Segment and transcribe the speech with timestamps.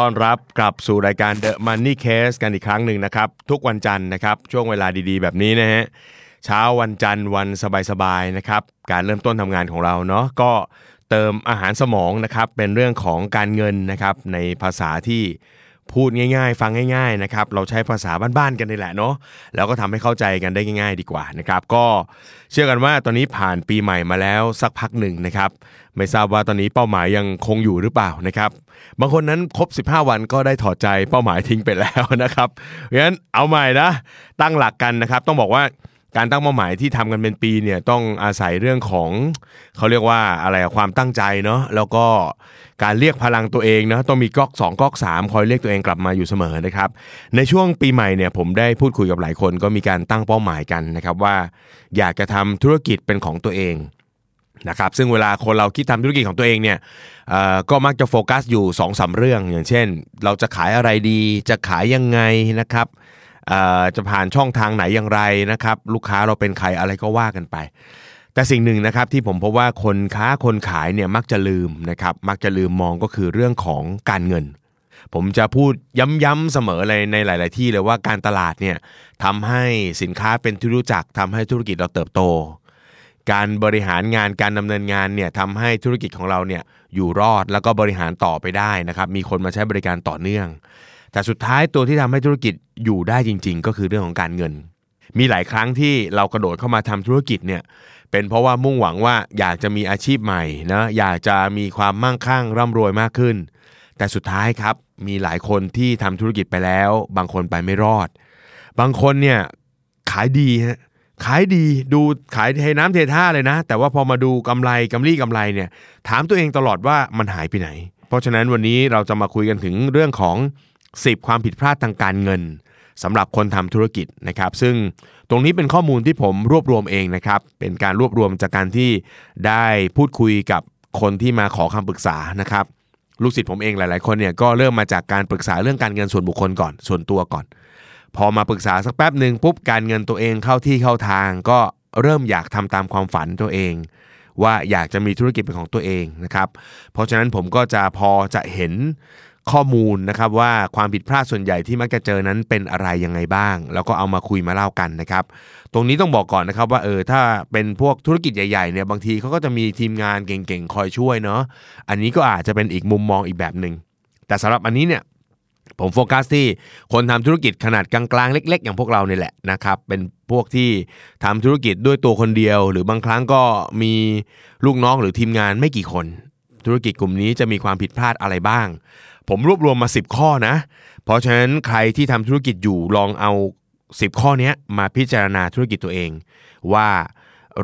[0.00, 5.84] ต้อนรับกลับสู่รายการ The Money Case กันอีกครั้งหนึ่งนะครับ ทุกวันจันทร์นะครับ ช่วงเวลาดีๆ แบบนี้นะฮะ
[6.44, 7.48] เช้าวันจันทร์วัน
[7.90, 10.52] สบายๆนะครับ การเริ่มต้นทำงานของเราเนาะก็
[11.10, 15.22] เติมอาหารสมองนะครับ เป็นเรื่องของการเงินนะครับในภาษาที่
[15.94, 19.14] พูดง่าย ๆ ฟังง่าย ๆนะครับ เราใช้ภาษาบ้านๆกันนี่แหละเนาะ
[19.54, 21.84] แล้วก็ทำให้เข้าใจกันได้ง่าย ๆ ดีกว่านะครับ ก็
[22.52, 25.50] เชื่อกันว่าตอนนี้ผ่านปีใหม่มาแล้วสักพักหนึ่งนะครับ
[25.96, 28.50] ไม่ทราบว่าตอนนี้เป้าหมายยังคงอยู่หรือเปล่านะครับ
[29.00, 33.90] บางคนนั้นครบ 15 วันก็ได้ถอดใจเป้าหมายทิ้งไปแล้วนะครับเพราะฉะนั้นเอาใหม่นะ
[34.40, 35.62] ตั้งหลักกันนะครับ ต้องบอกว่า
[36.16, 39.10] การตั้งเป้าหมายที่ทำกันเป็นปีเนี่ยต้องอาศัยเรื่องของ
[39.76, 42.06] เขาเรียกว่าอะไรความตั้งใจเนาะแล้วก็
[42.82, 46.88] การเรียกพลังตัวเองเนาะต้องมีก๊อก2ก๊อก3คอยเรียกตัวเองกลับมาอยู่เสมอนะครับ
[47.36, 51.36] ในช่วงปีใหม่เนี่ยผมได้พูดคุยกับหลายคนก็มีการตั้งเป้าหมายกันนะครับว่า
[51.96, 53.76] อยากจะทำธุรกิจเป็นของตัวเอง
[54.68, 56.78] นะครับซึ่งเวลาคนเราคิดทำธุรกิจของตัวเองเนี่ย
[57.32, 59.86] อ่อก็มักจะโฟกัสอยู่2อสาเรื่อง อย่างเช่น
[60.24, 62.20] เราจะขายอะไรดีจะขายยังไง
[62.60, 62.86] นะครับ
[63.96, 65.20] จะผ่านช่องทางไหนอย่างไร
[65.52, 67.56] นะครับ ลูกค้าเราเป็นใครอะไรก็ว่ากันไป
[68.34, 74.44] แต่สิ่งหนึ่งนะครับที่ผมพบว่าคนค้าคนขายเนี่ยมักจะลืมนะครับ มักจะลืมมองก็คือเรื่องของการเงิน
[75.14, 75.72] ผมจะพูด
[76.24, 78.76] ย้ำๆเสมอเลยในหลาย ๆ ที่เลยว่าการตลาดเนี่ย
[79.24, 79.64] ทำให้
[80.02, 82.20] สินค้าเป็นที่รู้จักทำให้ธุรกิจเราเติบโต
[83.32, 86.62] การบริหารงานการดำเนินงานเนี่ยทำให้ธุรกิจของเราเนี่ย
[86.94, 90.46] อยู่รอดแล้วก็บริหารต่อไปได้นะครับ มีคนมาใช้บริการต่อเนื่อง
[91.12, 92.54] แต่สุดท้ายตัวที่ทำให้ธุรกิจ
[92.84, 94.52] อยู่ได้จริง ๆ ก็คือเรื่องของการเงิน
[95.18, 97.62] มีหลายครั้งที่เรากระโดดเข้ามาทำธุรกิจเนี่ย
[98.10, 103.36] เป็นเพราะว่ามุ่งหวังว่าอยากจะมีอาชีพใหม่นะอยากจะมีความมั่งคั่งร่ำรวยมากขึ้น
[103.98, 104.74] แต่สุดท้ายครับ
[105.06, 108.08] มีหลายคนที่ทำธุรกิจไปแล้ว บางคนไปไม่รอด
[108.80, 109.40] บางคนเนี่ย
[110.10, 110.78] ขายดีฮะ
[111.24, 112.00] ขายดีดู
[112.36, 115.68] ขายเทน้ำเทท่าเลยนะ แต่ว่าพอมาดูกำไรกำไรกำไรเนี่ย
[116.08, 117.68] ถามตัวเองตลอดว่ามันหายไปไหน
[118.08, 120.36] เพราะฉะนั้นวันนี้เราจะมาคุยกันถึงเรื่องของ
[121.04, 122.42] 10 ความผิดพลาดทางการเงิน
[123.02, 124.74] สำหรับคนทำธุรกิจนะครับ ซึ่ง
[125.30, 128.90] ตรงนี้เป็นข้อมูลที่ผมรวบรวมเองนะครับ เป็นการรวบรวมจากการที่
[129.46, 129.64] ได้
[129.96, 130.62] พูดคุยกับ
[131.00, 132.64] คนที่มาขอคำปรึกษานะครับ
[133.22, 137.44] ลูกศิษย์ผมเองหลาย ๆ คนเนี่ยก็เริ่มมาจากการปรึกษาเรื่องการเงินส่วนบุคคลก่อน ส่วนตัวก่อน
[138.16, 141.58] พอมาปรึกษาสักแป๊บหนึ่งปุ๊บการเงินตัวเองเข้าที่เข้าทาง ก็
[142.02, 143.74] เริ่มอยากทำตามความฝันตัวเอง
[144.42, 146.48] ว่าอยากจะมีธุรกิจเป็นของตัวเองนะครับ
[146.92, 148.72] เพราะฉะนั้นผมก็จะพอจะเห็น
[149.52, 155.24] ข้อมูลนะครับว่าความผิดพลาดส่วนใหญ่ที่มักจะเจอนั้นเป็นอะไรยังไงบ้าง แล้วก็เอามาคุยมาเล่ากันนะครับ
[155.72, 157.20] ตรงนี้ต้องบอกก่อนนะครับว่าเออถ้า
[157.52, 161.40] เป็นพวกธุรกิจใหญ่ๆเนี่ยบางทีเขาก็จะมีทีมงานเก่งๆคอยช่วยเนาะ
[161.88, 163.74] อันนี้ก็อาจจะเป็นอีกมุมมองอีกแบบหนึ่ง
[164.26, 165.02] แต่สำหรับอันนี้เนี่ย
[165.80, 166.46] ผมโฟกัสที่
[166.92, 170.68] คนทำธุรกิจขนาดกลางๆเล็ก ๆ อย่างพวกเราเนี่ยแหละนะครับเป็นพวกที่
[171.24, 173.42] ทำธุรกิจด้วยตัวคนเดียว หรือบางครั้งก็
[173.82, 173.92] มี
[174.64, 176.06] ลูกน้องหรือทีมงานไม่กี่คน
[176.66, 178.66] ธุรกิจกลุ่มนี้จะมีความผิดพลาดอะไรบ้าง
[179.28, 180.54] ผมรวบรวมมา 10 ข้อนะ
[181.04, 183.32] เพราะฉะนั้นใครที่ทำธุรกิจอยู่ลองเอา
[183.76, 186.10] 10 ข้อนี้มาพิจารณาธุรกิจตัวเอง
[186.72, 186.88] ว่า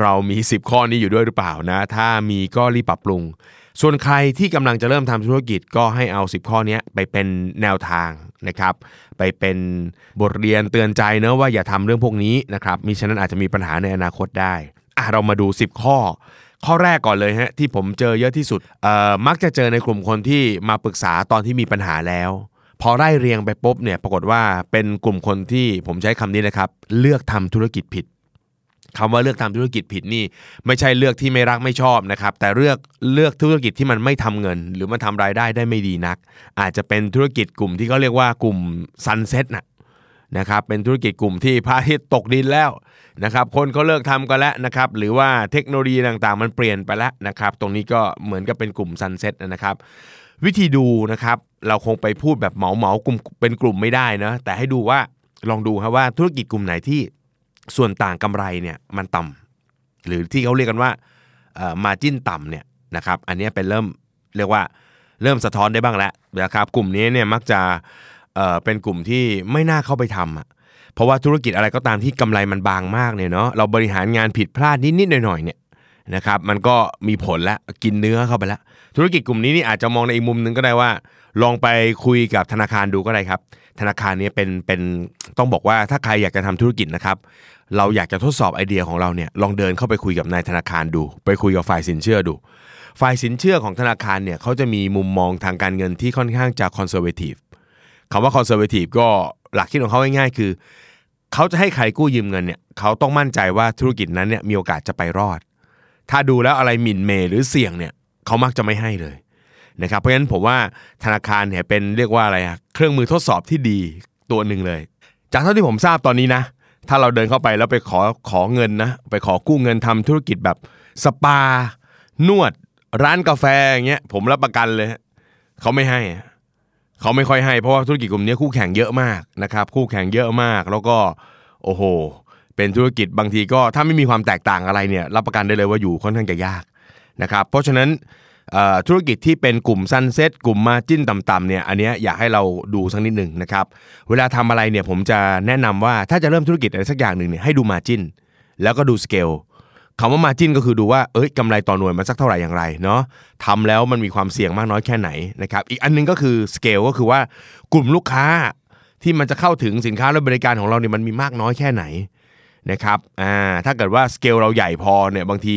[0.00, 3.22] เรามี 10 ข้อนี้อยู่ด้วยหรือเปล่านะ ถ้ามีก็รีบปรับปรุง
[3.80, 7.26] ส่วนใครที่กำลังจะเริ่มทำธุรกิจก็ให้เอา 10 ข้อนี้ไปเป็น
[7.62, 8.10] แนวทาง
[8.48, 8.74] นะครับ
[9.18, 9.56] ไปเป็น
[10.20, 14.54] บทเรียนเตือนใจเนะว่าอย่าทำเรื่องพวกนี้นะครับมิฉะนั้นอาจจะมีปัญหาในอนาคตได้
[14.98, 15.98] อะเรามาดู 10 ข้อ
[16.66, 18.60] ข้อแรกก่อนเลยฮะที่ผมเจอเยอะที่สุด
[19.26, 22.30] มักจะเจอในกลุ่มคนที่มาปรึกษาตอนที่มีปัญหาแล้ว
[22.82, 24.42] พอไล่เรียงไปปุ๊บเนี่ยปรากฏว่า
[24.72, 26.68] เป็นกลุ่มคนที่ผมใช้คำนี้นะครับ
[26.98, 28.04] เลือกทำธุรกิจผิด
[28.98, 30.24] คำว่าเลือกทำธุรกิจผิดนี่
[30.66, 32.78] ไม่ใช่เลือกที่ไม่รักไม่ชอบนะครับ แต่เลือก
[33.14, 36.16] เลือกธุรกิจที่มันไม่ทำเงิน หรือมันทำรายได้ได้ไม่ดีนัก
[36.60, 38.58] อาจจะเป็นธุรกิจกลุ่มที่เขาเรียกว่ากลุ่ม
[39.04, 39.64] sunset นะ
[40.38, 42.70] นะครับเป็นธุรกิจกลุ่มที่พระอาทิตย์ตกดินแล้ว
[43.24, 49.74] นะครับคนเขาเลิกทำกันแล้วนะครับหรือว่าเทคโนโลยีต่างๆ มันเปลี่ยนไปแล้วนะครับตรงนี้ก็เหมือนกับเป็นกลุ่ม sunset นะครับ
[50.44, 54.98] วิธีดูนะครับเราคงไปพูดแบบเหมาเหมากลุ่มเป็นกลุ่มไม่ได้นะแต่ให้ดูว่า
[55.50, 57.00] ลองดูครับว่าธุรกิจกลุ่มไหนที่
[57.76, 60.90] ส่วนต่างกำไรเนี่ยมันต่ำหรือที่เขาเรียกกันว่า
[61.84, 62.64] มาจิ้นต่ำเนี่ย
[62.96, 63.86] นะครับอันนี้เป็นเริ่ม
[64.36, 64.62] เรียกว่า
[65.22, 66.12] เริ่มสะท้อนได้บ้างแล้ว
[66.42, 67.60] นะครับกลุ่มนี้เนี่ยมักจะ
[68.36, 70.46] เอ่อเป็นกลุ่มที่ไม่น่าเข้าไปทำอะ
[70.94, 75.58] เพราะว่าธุรกิจอะไรก็ตามที่กำไรมันบางมากเนี่ยเนาะเราบริหารงานผิดพลาดนิดๆหน่อยๆเนี่ย
[76.14, 76.76] นะครับมันก็
[77.08, 78.60] มีผลแล้วกินเนื้อเข้าไปแล้ว
[78.96, 80.90] ธุรกิจกลุ่มนี้นี่อาจจะมองในอีกมุมหนึงก็ได้ว่า
[81.42, 81.66] ลองไป
[82.04, 83.40] คุยกับธนาคารดูก็ได้ครับ
[83.80, 84.80] ธนาคารเนี่ยเป็นเป็น
[85.38, 87.16] ต้องบอกว่าถ้าใครอยากจะทำธุรกิจนะครับ
[87.76, 92.34] เราอยากจะทดสอบไอเดียของเราเนี่ยลองเดินเข้าไปคุยกับนายธนาคารดู ไปคุยกับฝ่ายสินเชื่อดู
[93.00, 97.34] ฝ่ายสินเชื่อของธนาคารเนี่ยเขาจะมีมุมมองทางการเงินที่ค่อนข้างจะ conservative
[98.12, 99.08] คำว่า conservative ก็
[99.54, 100.50] หลักคิดของเขาง่ายๆคือ
[101.34, 105.40] เขาจะให้ใครกู้ยืมเงินเนี่ยเขาต้องมั่นใจว่าธุรกิจนั้นเนี่ยมีโอกาสจะไปรอด
[106.10, 107.92] ถ้าดูแล้วอะไรหมิ่นเมย์หรือเสี่ยงเนี่ย
[108.26, 109.16] เขามักจะไม่ให้เลย
[109.82, 110.58] นะครับเพราะฉะนั้นผมว่า
[111.04, 113.80] ธนาคารเนี่ยเป็นเรียกว่าอะไรอะเครื่องมือทดสอบที่ดี
[114.30, 114.80] ตัวหนึ่งเลย
[115.32, 116.42] จากเท่าที่ผมทราบตอนนี้นะ
[116.88, 118.00] ถ้าเราเดินเข้าไปแล้วไปขอ
[118.30, 120.56] ขอเงินนะไปขอกู้เงินทำธุรกิจแบบ
[121.04, 121.40] สปา
[122.28, 122.52] นวด
[123.02, 124.88] ร้านกาแฟอย่างเงี้ยผมรับประกันเลย
[125.60, 126.00] เขาไม่ให้
[127.02, 130.96] เขาไม่ค่อยให้เพราะว่าธุรกิจกลุ่มนี้คู่แข่งเยอะมากนะครับ คู่แข่งเยอะมาก แล้วก็
[131.64, 131.82] โอ้โห
[132.56, 136.62] เป็นธุรกิจบางทีก็ถ้าไม่มีความแตกต่างอะไรเนี่ยรับประกันได้เลยว่าอยู่ค่อนข้างจะยาก
[137.22, 137.88] นะครับ เพราะฉะนั้น
[138.88, 142.42] ธุรกิจที่เป็นกลุ่มซันเซ็ตกลุ่มมาจิ้นต่ำๆเนี่ยอันนี้อยากให้เรา
[142.74, 143.66] ดูสักนิดหนึ่งนะครับ
[144.08, 148.02] เวลาทำอะไรเนี่ยผมจะแนะนำว่าถ้าจะเริ่มธุรกิจอะไรสักอย่างหนึ่งเนี่ยให้ดูมาจิ้น
[148.62, 149.30] แล้วก็ดูสเกล
[150.00, 153.00] คำว่ามาจิ้นก็คือดูว่าเอ้ยกำไรต่อหน่วยมันสักเท่าไหร่อย่างไรเนาะ
[153.44, 155.08] ทำแล้วมันมีความเสี่ยงมากน้อยแค่ไหน
[155.42, 157.20] นะครับอีกอันหนึ่งก็คือสเกลก็คือว่า
[157.72, 158.26] กลุ่มลูกค้า
[159.02, 161.84] ที่มันจะเข้าถึงสินค้าและบริการของเราเนี่ยมันมีมากน้อยแค่ไหน
[162.70, 163.34] นะครับอ่า
[163.64, 165.56] ถ้าเกิดว่าสเกลเราใหญ่พอเนี่ยบางที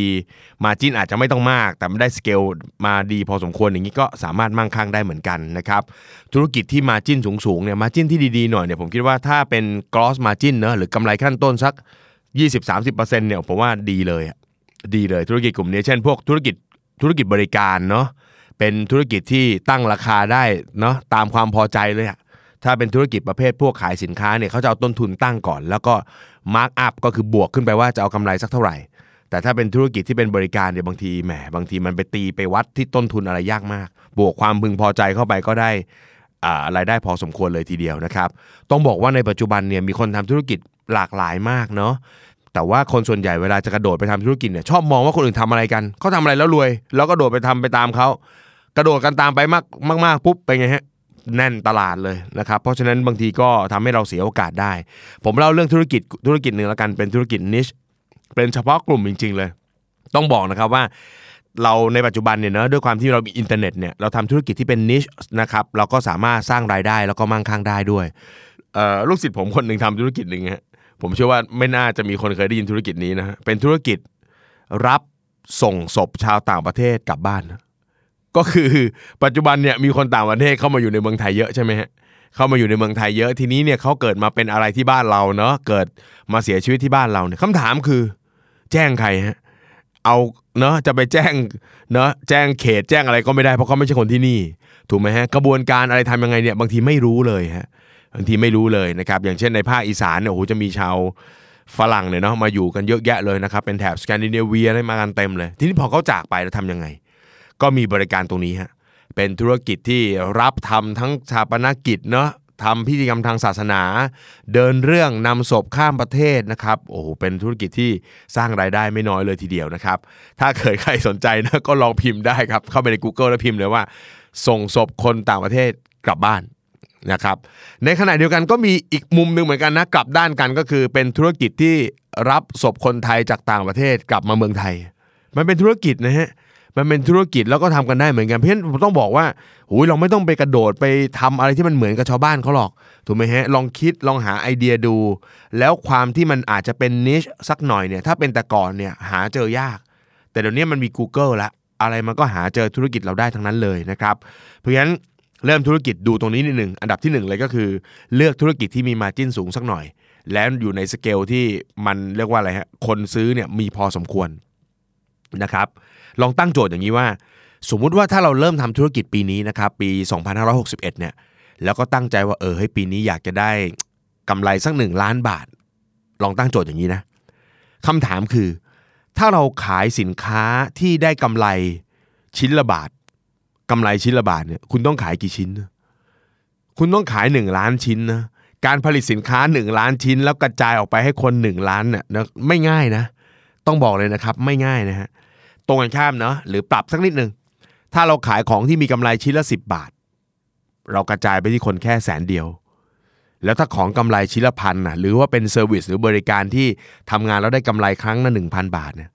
[0.64, 2.42] margin อาจจะไม่ต้องมาก แต่มันได้สเกล
[2.86, 5.82] มาดีพอสมควรอย่างนี้ก็สามารถมั่งคั่งได้เหมือนกันนะครับ
[6.34, 11.74] ธุรกิจที่ margin สูงๆเนี่ย margin ที่ดีๆหน่อยเนี่ยผมคิดว่าถ้าเป็น gross margin เนอะหรือกำไรขั้นต้นสัก
[12.38, 14.24] 20-30%เนี่ยผมว่าดีเลย
[14.96, 16.56] ดีเลยธุรกิจกลุ่มนี้เช่นพวกธุรกิจ
[17.02, 18.08] ธุรกิจบริการเนาะ
[18.60, 20.44] เป็นธุรกิจที่ตั้งราคาได้
[20.80, 22.18] เนาะตามความพอใจเลยอะ
[22.64, 25.96] ถ้าเป็นธุรกิจประเภทพวกขายสินค้าเนี่ยเขาจะเอาต้นทุนตั้งก่อน แล้วก็
[26.56, 28.76] มาร์กอัพก็คือบวกขึ้นไปว่าจะเอากำไรสักเท่าไหร่
[29.30, 33.88] แต่ถ้าเป็นธุรกิจที่เป็นบริการเนี่ยบางทีแหมบางทีมันไปตีไปวัดที่ต้นทุนอะไรยากมาก
[34.20, 35.70] บวกความพึงพอใจเข้าไปก็ได้
[36.46, 38.30] อ่ารายได้พอสมควรเลยทีเดียวนะครับ
[38.72, 40.60] ต้องบอกว่าในปัจจุบันเนี่ยมีคนทำธุรกิจ
[40.94, 41.94] หลากหลายมากเนาะ
[42.56, 48.08] แต่ว่าคนส่วนใหญ่เวลาจะกระโดดไปทำธุรกิจเนี่ยชอบมองว่าคนอื่นทำอะไรกันเขาทำอะไรแล้วรวย แล้วก็โดดไปทำไปตามเขา
[48.78, 50.84] กระโดดกันตามไปมากมากปุ๊บเป็นไงฮะ
[51.36, 54.72] แน่นตลาดเลยนะครับ เพราะฉะนั้นบางทีก็ทำให้เราเสียโอกาสได้
[55.26, 57.68] ผมเล่าเรื่องธุรกิจธุรกิจหนึ่งแล้วกันเป็นธุรกิจนิช
[58.36, 59.50] เป็นเฉพาะกลุ่มจริง ๆ เลย
[60.16, 60.84] ต้องบอกนะครับว่า
[61.64, 65.04] เราในปัจจุบันเนี่ยเนอะด้วยความที่เรามีอินเทอร์เน็ตเนี่ยเราทำธุรกิจที่เป็นนิช
[65.42, 68.06] นะครับเราก็สามารถสร้างรายได้แล้วก็มั่งคั่งได้ด้วย
[69.10, 70.64] ลูกศิษย์ผมคนหนึ่งทำธุรกิจหนึ่งฮะ
[71.02, 73.98] ผมเชื่อว่าไม่น่าจะมีคนเคยได้ยินธุรกิจนี้นะฮะเป็นธุรกิจ
[74.88, 75.02] รับ
[75.62, 77.42] ส่งศพชาวต่างประเทศกลับบ้าน
[78.38, 78.72] ก็คือ
[79.24, 81.90] ปัจจุบันเนี่ยมีคนต่างประเทศเข้ามาอยู่ในเมืองไทยเยอะใช่ไหมฮะ
[82.36, 85.88] เข้ามาอยู่ในเมืองไทยเยอะทีนี้เนี่ยเขาเกิดมาเป็นอะไรที่บ้านเราเนาะเกิด
[86.34, 88.02] มาเสียชีวิตที่บ้านเราเนี่ยคำถามคือ
[88.72, 89.38] แจ้งใครฮะ
[90.06, 90.18] เอา
[90.60, 91.34] เนาะจะไปแจ้ง
[91.94, 94.40] เนาะแจ้งเขตแจ้งอะไรก็ไม่ได้เพราะเขาไม่ใช่คนที่นี่
[94.90, 97.68] ถูกไหมฮะกระบวนการอะไรทำยังไงเนี่ยบางทีไม่รู้เลยฮะ
[98.16, 100.96] บางทีไม่รู้เลยนะครับอย่างเช่นในภาคอีสานเนี่ยโอ้โหจะมีชาว
[101.78, 106.86] ฝรั่งเนี่ยเนาะมาอยู่กันเยอะแยะเลยนะครับเป็นแถบสแกนดิเนเวียอะไรมากันเต็มเลย ทีนี้พอเขาจากไปแล้วทำยังไง
[107.62, 108.72] ก็มีบริการตรงนี้ฮะ
[109.16, 110.04] เป็นธุรกิจที่
[110.40, 112.30] รับทำทั้งชาปนกิจเนาะ
[112.64, 113.82] ทำพิธีกรรมทางศาสนา
[114.54, 117.92] เดินเรื่องนำศพข้ามประเทศนะครับโอ้โหเป็นธุรกิจที่
[118.36, 119.98] สร้างรายได้ไม่น้อยเลยทีเดียวนะครับ
[120.40, 123.84] ถ้าเคยใครสนใจนะก็ลองพิมพ์ได้ครับ เข้าไปใน Google แล้วพิมพ์เลยว่า
[124.48, 125.72] ส่งศพคนต่างประเทศ
[126.06, 126.42] กลับบ้าน
[127.12, 127.38] นะครับ
[127.86, 131.76] ในขณะเดียวกันก็มีอีกมุมหนึ่งเหมือนกันนะกลับด้านกันก็คือเป็นธุรกิจที่
[132.30, 134.76] รับศพคนไทยจากต่างประเทศกลับมาเมืองไทย
[135.36, 136.30] มันเป็นธุรกิจนะฮะ
[136.78, 139.26] มันเป็นธุรกิจแล้วก็ทำกันได้เหมือนกัน เพราะฉะนั้นผมต้องบอกว่า
[139.70, 140.86] หูยเราไม่ต้องไปกระโดดไป
[141.20, 142.72] ทำอะไรที่มันเหมือนกับชาวบ้านเขาหรอก
[143.06, 144.96] ถูกไหมฮะ ลองคิดลองหาไอเดียดู
[145.60, 149.80] แล้วความที่มันอาจจะเป็นนิชสักหน่อยเนี่ย ถ้าเป็นแต่ก่อนเนี่ยหาเจอยาก
[150.32, 151.50] แต่เดี๋ยวนี้มันมี Google ละ
[151.82, 154.16] อะไรมันก็หาเจอธุรกิจเราได้ทั้งนั้นเลยนะครับ
[154.60, 154.92] เพราะฉะนั้น
[155.46, 157.70] เริ่มธุรกิจดูตรงนี้นิดหนึ่งอันดับที่หนึ่งเลยก็คือ
[158.16, 159.86] เลือกธุรกิจที่มีมาจิ้นสูงสักหน่อย
[160.34, 161.46] แล้วอยู่ในสเกลที่
[161.86, 164.30] มันเรียกว่าอะไรฮะคนซื้อเนี่ยมีพอสมควร
[165.44, 165.68] นะครับ
[166.22, 167.08] ลองตั้งโจทย์อย่างนี้ว่า
[167.70, 169.90] สมมุติว่าถ้าเราเริ่มทำธุรกิจปีนี้นะครับปี
[170.46, 171.14] 2561เนี่ย
[171.64, 173.52] แล้วก็ตั้งใจว่าเออเฮ้ปีนี้อยากจะได้
[174.30, 175.46] กำไรสักหนึ่งล้านบาท
[176.24, 177.02] ลองตั้งโจทย์อย่างนี้นะ
[177.88, 178.50] คำถามคือ
[179.18, 180.44] ถ้าเราขายสินค้า
[180.80, 181.48] ที่ได้กำไร
[182.38, 182.90] ชิ้นละบาท
[183.72, 185.50] กำไรชิ้นละบาทเนี่ยคุณต้องขายกี่ชิ้น
[186.78, 188.22] คุณต้องขายหนึ่งล้านชิ้นนะ
[188.66, 193.04] การผลิตสินค้าหนึ่งล้านชิ้น แล้วกระจายออกไปให้คนหนึ่งล้านเนี่ยนะไม่ง่ายนะ
[193.68, 195.10] ต้องบอกเลยนะครับไม่ง่ายนะฮะ
[195.68, 197.30] ตรงกันข้ามเนาะหรือปรับสักนิดหนึ่ง
[197.94, 199.92] ถ้าเราขายของที่มีกำไรชิ้นละ 10 บาท
[200.92, 202.48] เรากระจายไปที่คนแค่แสนเดียว
[203.44, 206.68] แล้วถ้าของกำไรชิ้นละพันนะหรือว่าเป็นเซอร์วิสหรือบริการที่
[207.12, 209.12] ทำงานแล้วได้กำไรครั้งละหนึ่งพันบาทเนี่ย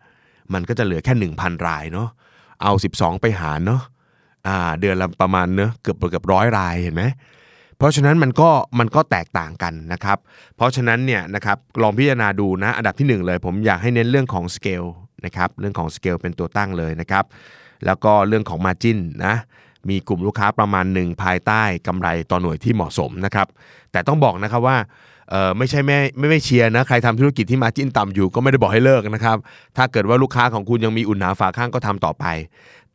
[0.53, 2.09] มันก็จะเหลือแค่หนึ่งพันรายเนาะ
[2.63, 3.83] เอา 12 ไปหารเนาะ
[4.81, 7.05] เดือนละประมาณเนาะเกือบเกือบร้อยรายเห็นไหม
[7.79, 10.19] เพราะฉะนั้นมันก็มันก็แตกต่างกันนะครับ
[10.57, 14.85] เพราะฉะนั้นเนี่ยนะครับลองพิจารณาดูนะอันดับที่หนึ่งเลย ผมอยากให้เน้นเรื่องของสเกล
[15.25, 17.25] นะครับเรื่องของสเกลเป็นตัวตั้งเลยนะครับ
[17.87, 19.35] แล้วก็เรื่องของ Margin นะ
[19.89, 23.47] มีกลุ่มลูกค้าประมาณหนึ่งภายใต้กำไรต่อหน่วยที่เหมาะสมนะครับ
[23.93, 24.77] แต่ต้องบอกนะครับว่า
[25.59, 29.37] ไม่ใช่ไม่ไม่ไม่เชียร์นะใครทำธุรกิจที่มาจิ้นต่ำอยู่ก็ไม่ได้บอกให้เลิกนะครับ
[29.77, 32.25] ถ้าเกิดว่าลูกค้าของคุณยังมีอุ่นหนาฝาข้างก็ทำต่อไป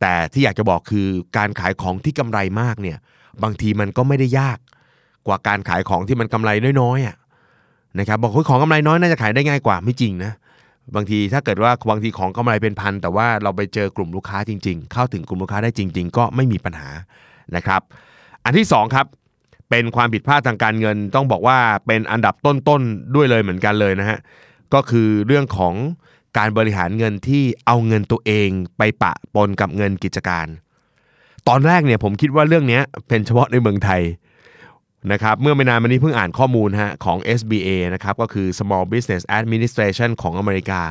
[0.00, 2.98] แต่ที่อยากจะบอกคือการขายของที่กำไรมากเนี่ย
[3.42, 4.58] บางทีมันก็ไม่ได้ยาก
[5.26, 6.50] กว่าการขายของที่มันกำไร
[6.80, 7.16] น้อยๆอะ
[7.98, 10.32] นะครับบอกว่าของกำไรน้อยน่าจะขายได้ง่ายกว่าไม่จริงนะ
[10.94, 16.90] บางทีถ้าเกิดว่าบางทีของกำไรเป็นพัน แต่ว่าเราไปเจอกลุ่มลูกค้าจริง ๆ เข้าถึงกลุ่มลูกค้าได้จริง ๆ ก็ไม่มีปัญหา
[17.56, 17.80] นะครับ
[18.44, 19.06] อันที่สองครับ
[19.70, 24.18] เป็นความผิดพลาดทางการเงินต้องบอกว่าเป็นอันดับต้นๆด้วยเลยเหมือนกันเลยนะฮะ
[24.74, 25.74] ก็คือเรื่องของ
[26.38, 30.46] การบริหารเงินที่เอาเงินตัวเองไปปะปนกับเงินกิจการ
[31.48, 34.02] ตอนแรกเนี่ยผมคิดว่าเรื่องนี้เป็นเฉพาะในเมืองไทย
[35.12, 40.82] นะครับเมื่อไม่นานมานี้เพิ่งอ่านข้อมูลฮะของ SBA นะครับก็คือ Small Business Administration ของอเมริกา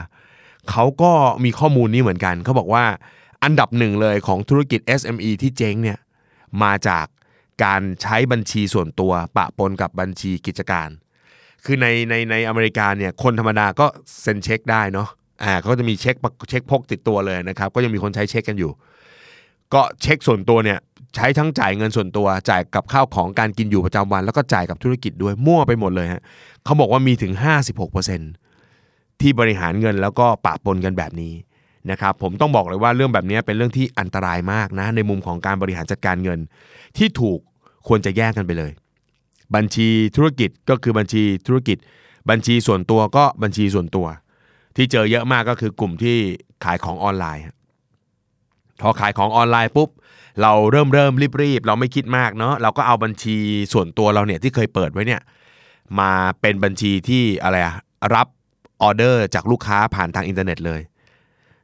[0.70, 1.12] เขาก็
[1.44, 2.86] มีข้อมูลนี้เหมือนกันเขาบอกว่า
[3.44, 6.00] อันดับหนึ่งเลยของธุรกิจ SME ที่เจ๊งเนี่ย
[6.64, 7.06] มาจาก
[7.64, 10.90] การใช้บัญชีส่วนตัวปะปนกับบัญชีกิจการ
[11.64, 13.86] คือในในในอเมริกาเนี่ยคนธรรมดาก็
[14.22, 15.10] เซ็นเช็คได้เนาะ
[15.44, 16.16] อ่าเขาจะมีเช็ค
[16.50, 18.72] เช็คพกติดตัวเลยนะครับ ก็ยังมีคนใช้เช็คกันอยู่
[19.74, 20.80] ก็เช็คส่วนตัวเนี่ย
[21.16, 26.22] ใช้ทั้งจ่ายเงินส่วนตัวจ่ายกับข้าวของการกินอยู่ประจำวัน แล้วก็จ่ายกับธุรกิจด้วยมั่วไปหมดเลยฮะ
[26.64, 27.34] เขาบอกว่ามีถึง
[28.48, 31.34] 56%ที่บริหารเงินแล้วก็ปะปนกันแบบนี้
[31.92, 36.40] นะครับผมต้องบอกเลยว่าเรื่องแบบนี้เป็นเรื่องที่อันตรายมากนะ ในมุมของการบริหารจัดการเงิน
[36.98, 37.40] ที่ถูก
[37.88, 38.72] ควรจะแยกกันไปเลย
[39.56, 41.78] บัญชีธุรกิจก็คือบัญชีธุรกิจ
[42.30, 44.08] บัญชีส่วนตัวก็บัญชีส่วนตัว
[44.76, 46.18] ที่เจอเยอะมากก็คือกลุ่มที่
[46.64, 47.44] ขายของออนไลน์
[48.82, 49.90] พอขายของออนไลน์ปุ๊บ
[50.42, 53.38] เราเริ่มเริ่มรีบรีบเราไม่คิดมากเนาะเราก็เอาบัญชี
[53.74, 55.22] ส่วนตัวเราเนี่ยที่เคยเปิดไว้เนี่ย
[56.00, 57.76] มาเป็นบัญชีที่อะไรอะ
[58.16, 58.28] รับ
[58.82, 60.82] ออเดอร์จากลูกค้าผ่านทางอินเทอร์เน็ตเลย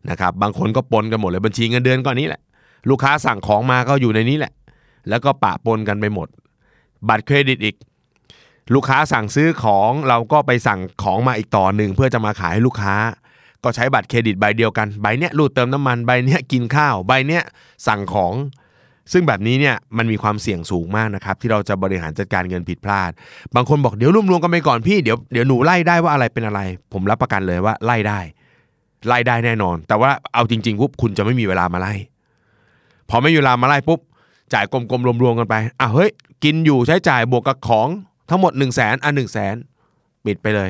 [0.09, 2.41] นะครับบางคนก็ปนกันหมดเลยบัญชีเงินเดือนก็นี่แหละ
[2.89, 4.53] ลูกค้าสั่งของมาก็อยู่ในนี้แหละ
[5.09, 6.27] แล้วก็ปะปนกันไปหมด
[7.09, 7.75] บัตรเครดิตอีก
[8.75, 12.95] ลูกค้าสั่งซื้อของเราก็ไปสั่งของมาอีกต่อหนึ่งเพื่อจะมาขายให้ลูกค้า
[13.63, 17.43] ก็ใช้บัตรเครดิตใบเดียวกันใบเนี้ยรูดเติมน้ำมันใบเนี้ยกินข้าวใบเนี้ย
[17.87, 18.33] สั่งของ
[19.11, 23.11] ซึ่งแบบนี้เนี่ยมันมีความเสี่ยงสูงมากนะครับที่เราจะบริหารจัดการเงินผิดพลาด
[23.55, 26.59] บางคนบอกเดี๋ยวรวมรวมกันไปก่อนพี่เดี๋ยวเดี๋ยวหนูไล่ได้ว่าอะไรเป็นอะไร
[26.93, 28.19] ผมรับประกันเลยว่าไล่ได้
[29.07, 31.93] ไล่ได้แน่นอน แต่ว่าเอาจริงๆปุ๊บคุณจะไม่มีเวลามาไล่
[33.09, 33.99] พอไม่มีเวลามาไล่ปุ๊บ
[34.53, 36.09] จ่ายกลมๆรวมๆกันไปอะเฮ้ย
[36.43, 37.87] กินอยู่ใช้จ่ายบวกกับของ
[38.31, 39.55] ทั้งหมด1นึ่งแสนอะหนึ่งแสน
[40.25, 40.69] ปิดไปเลย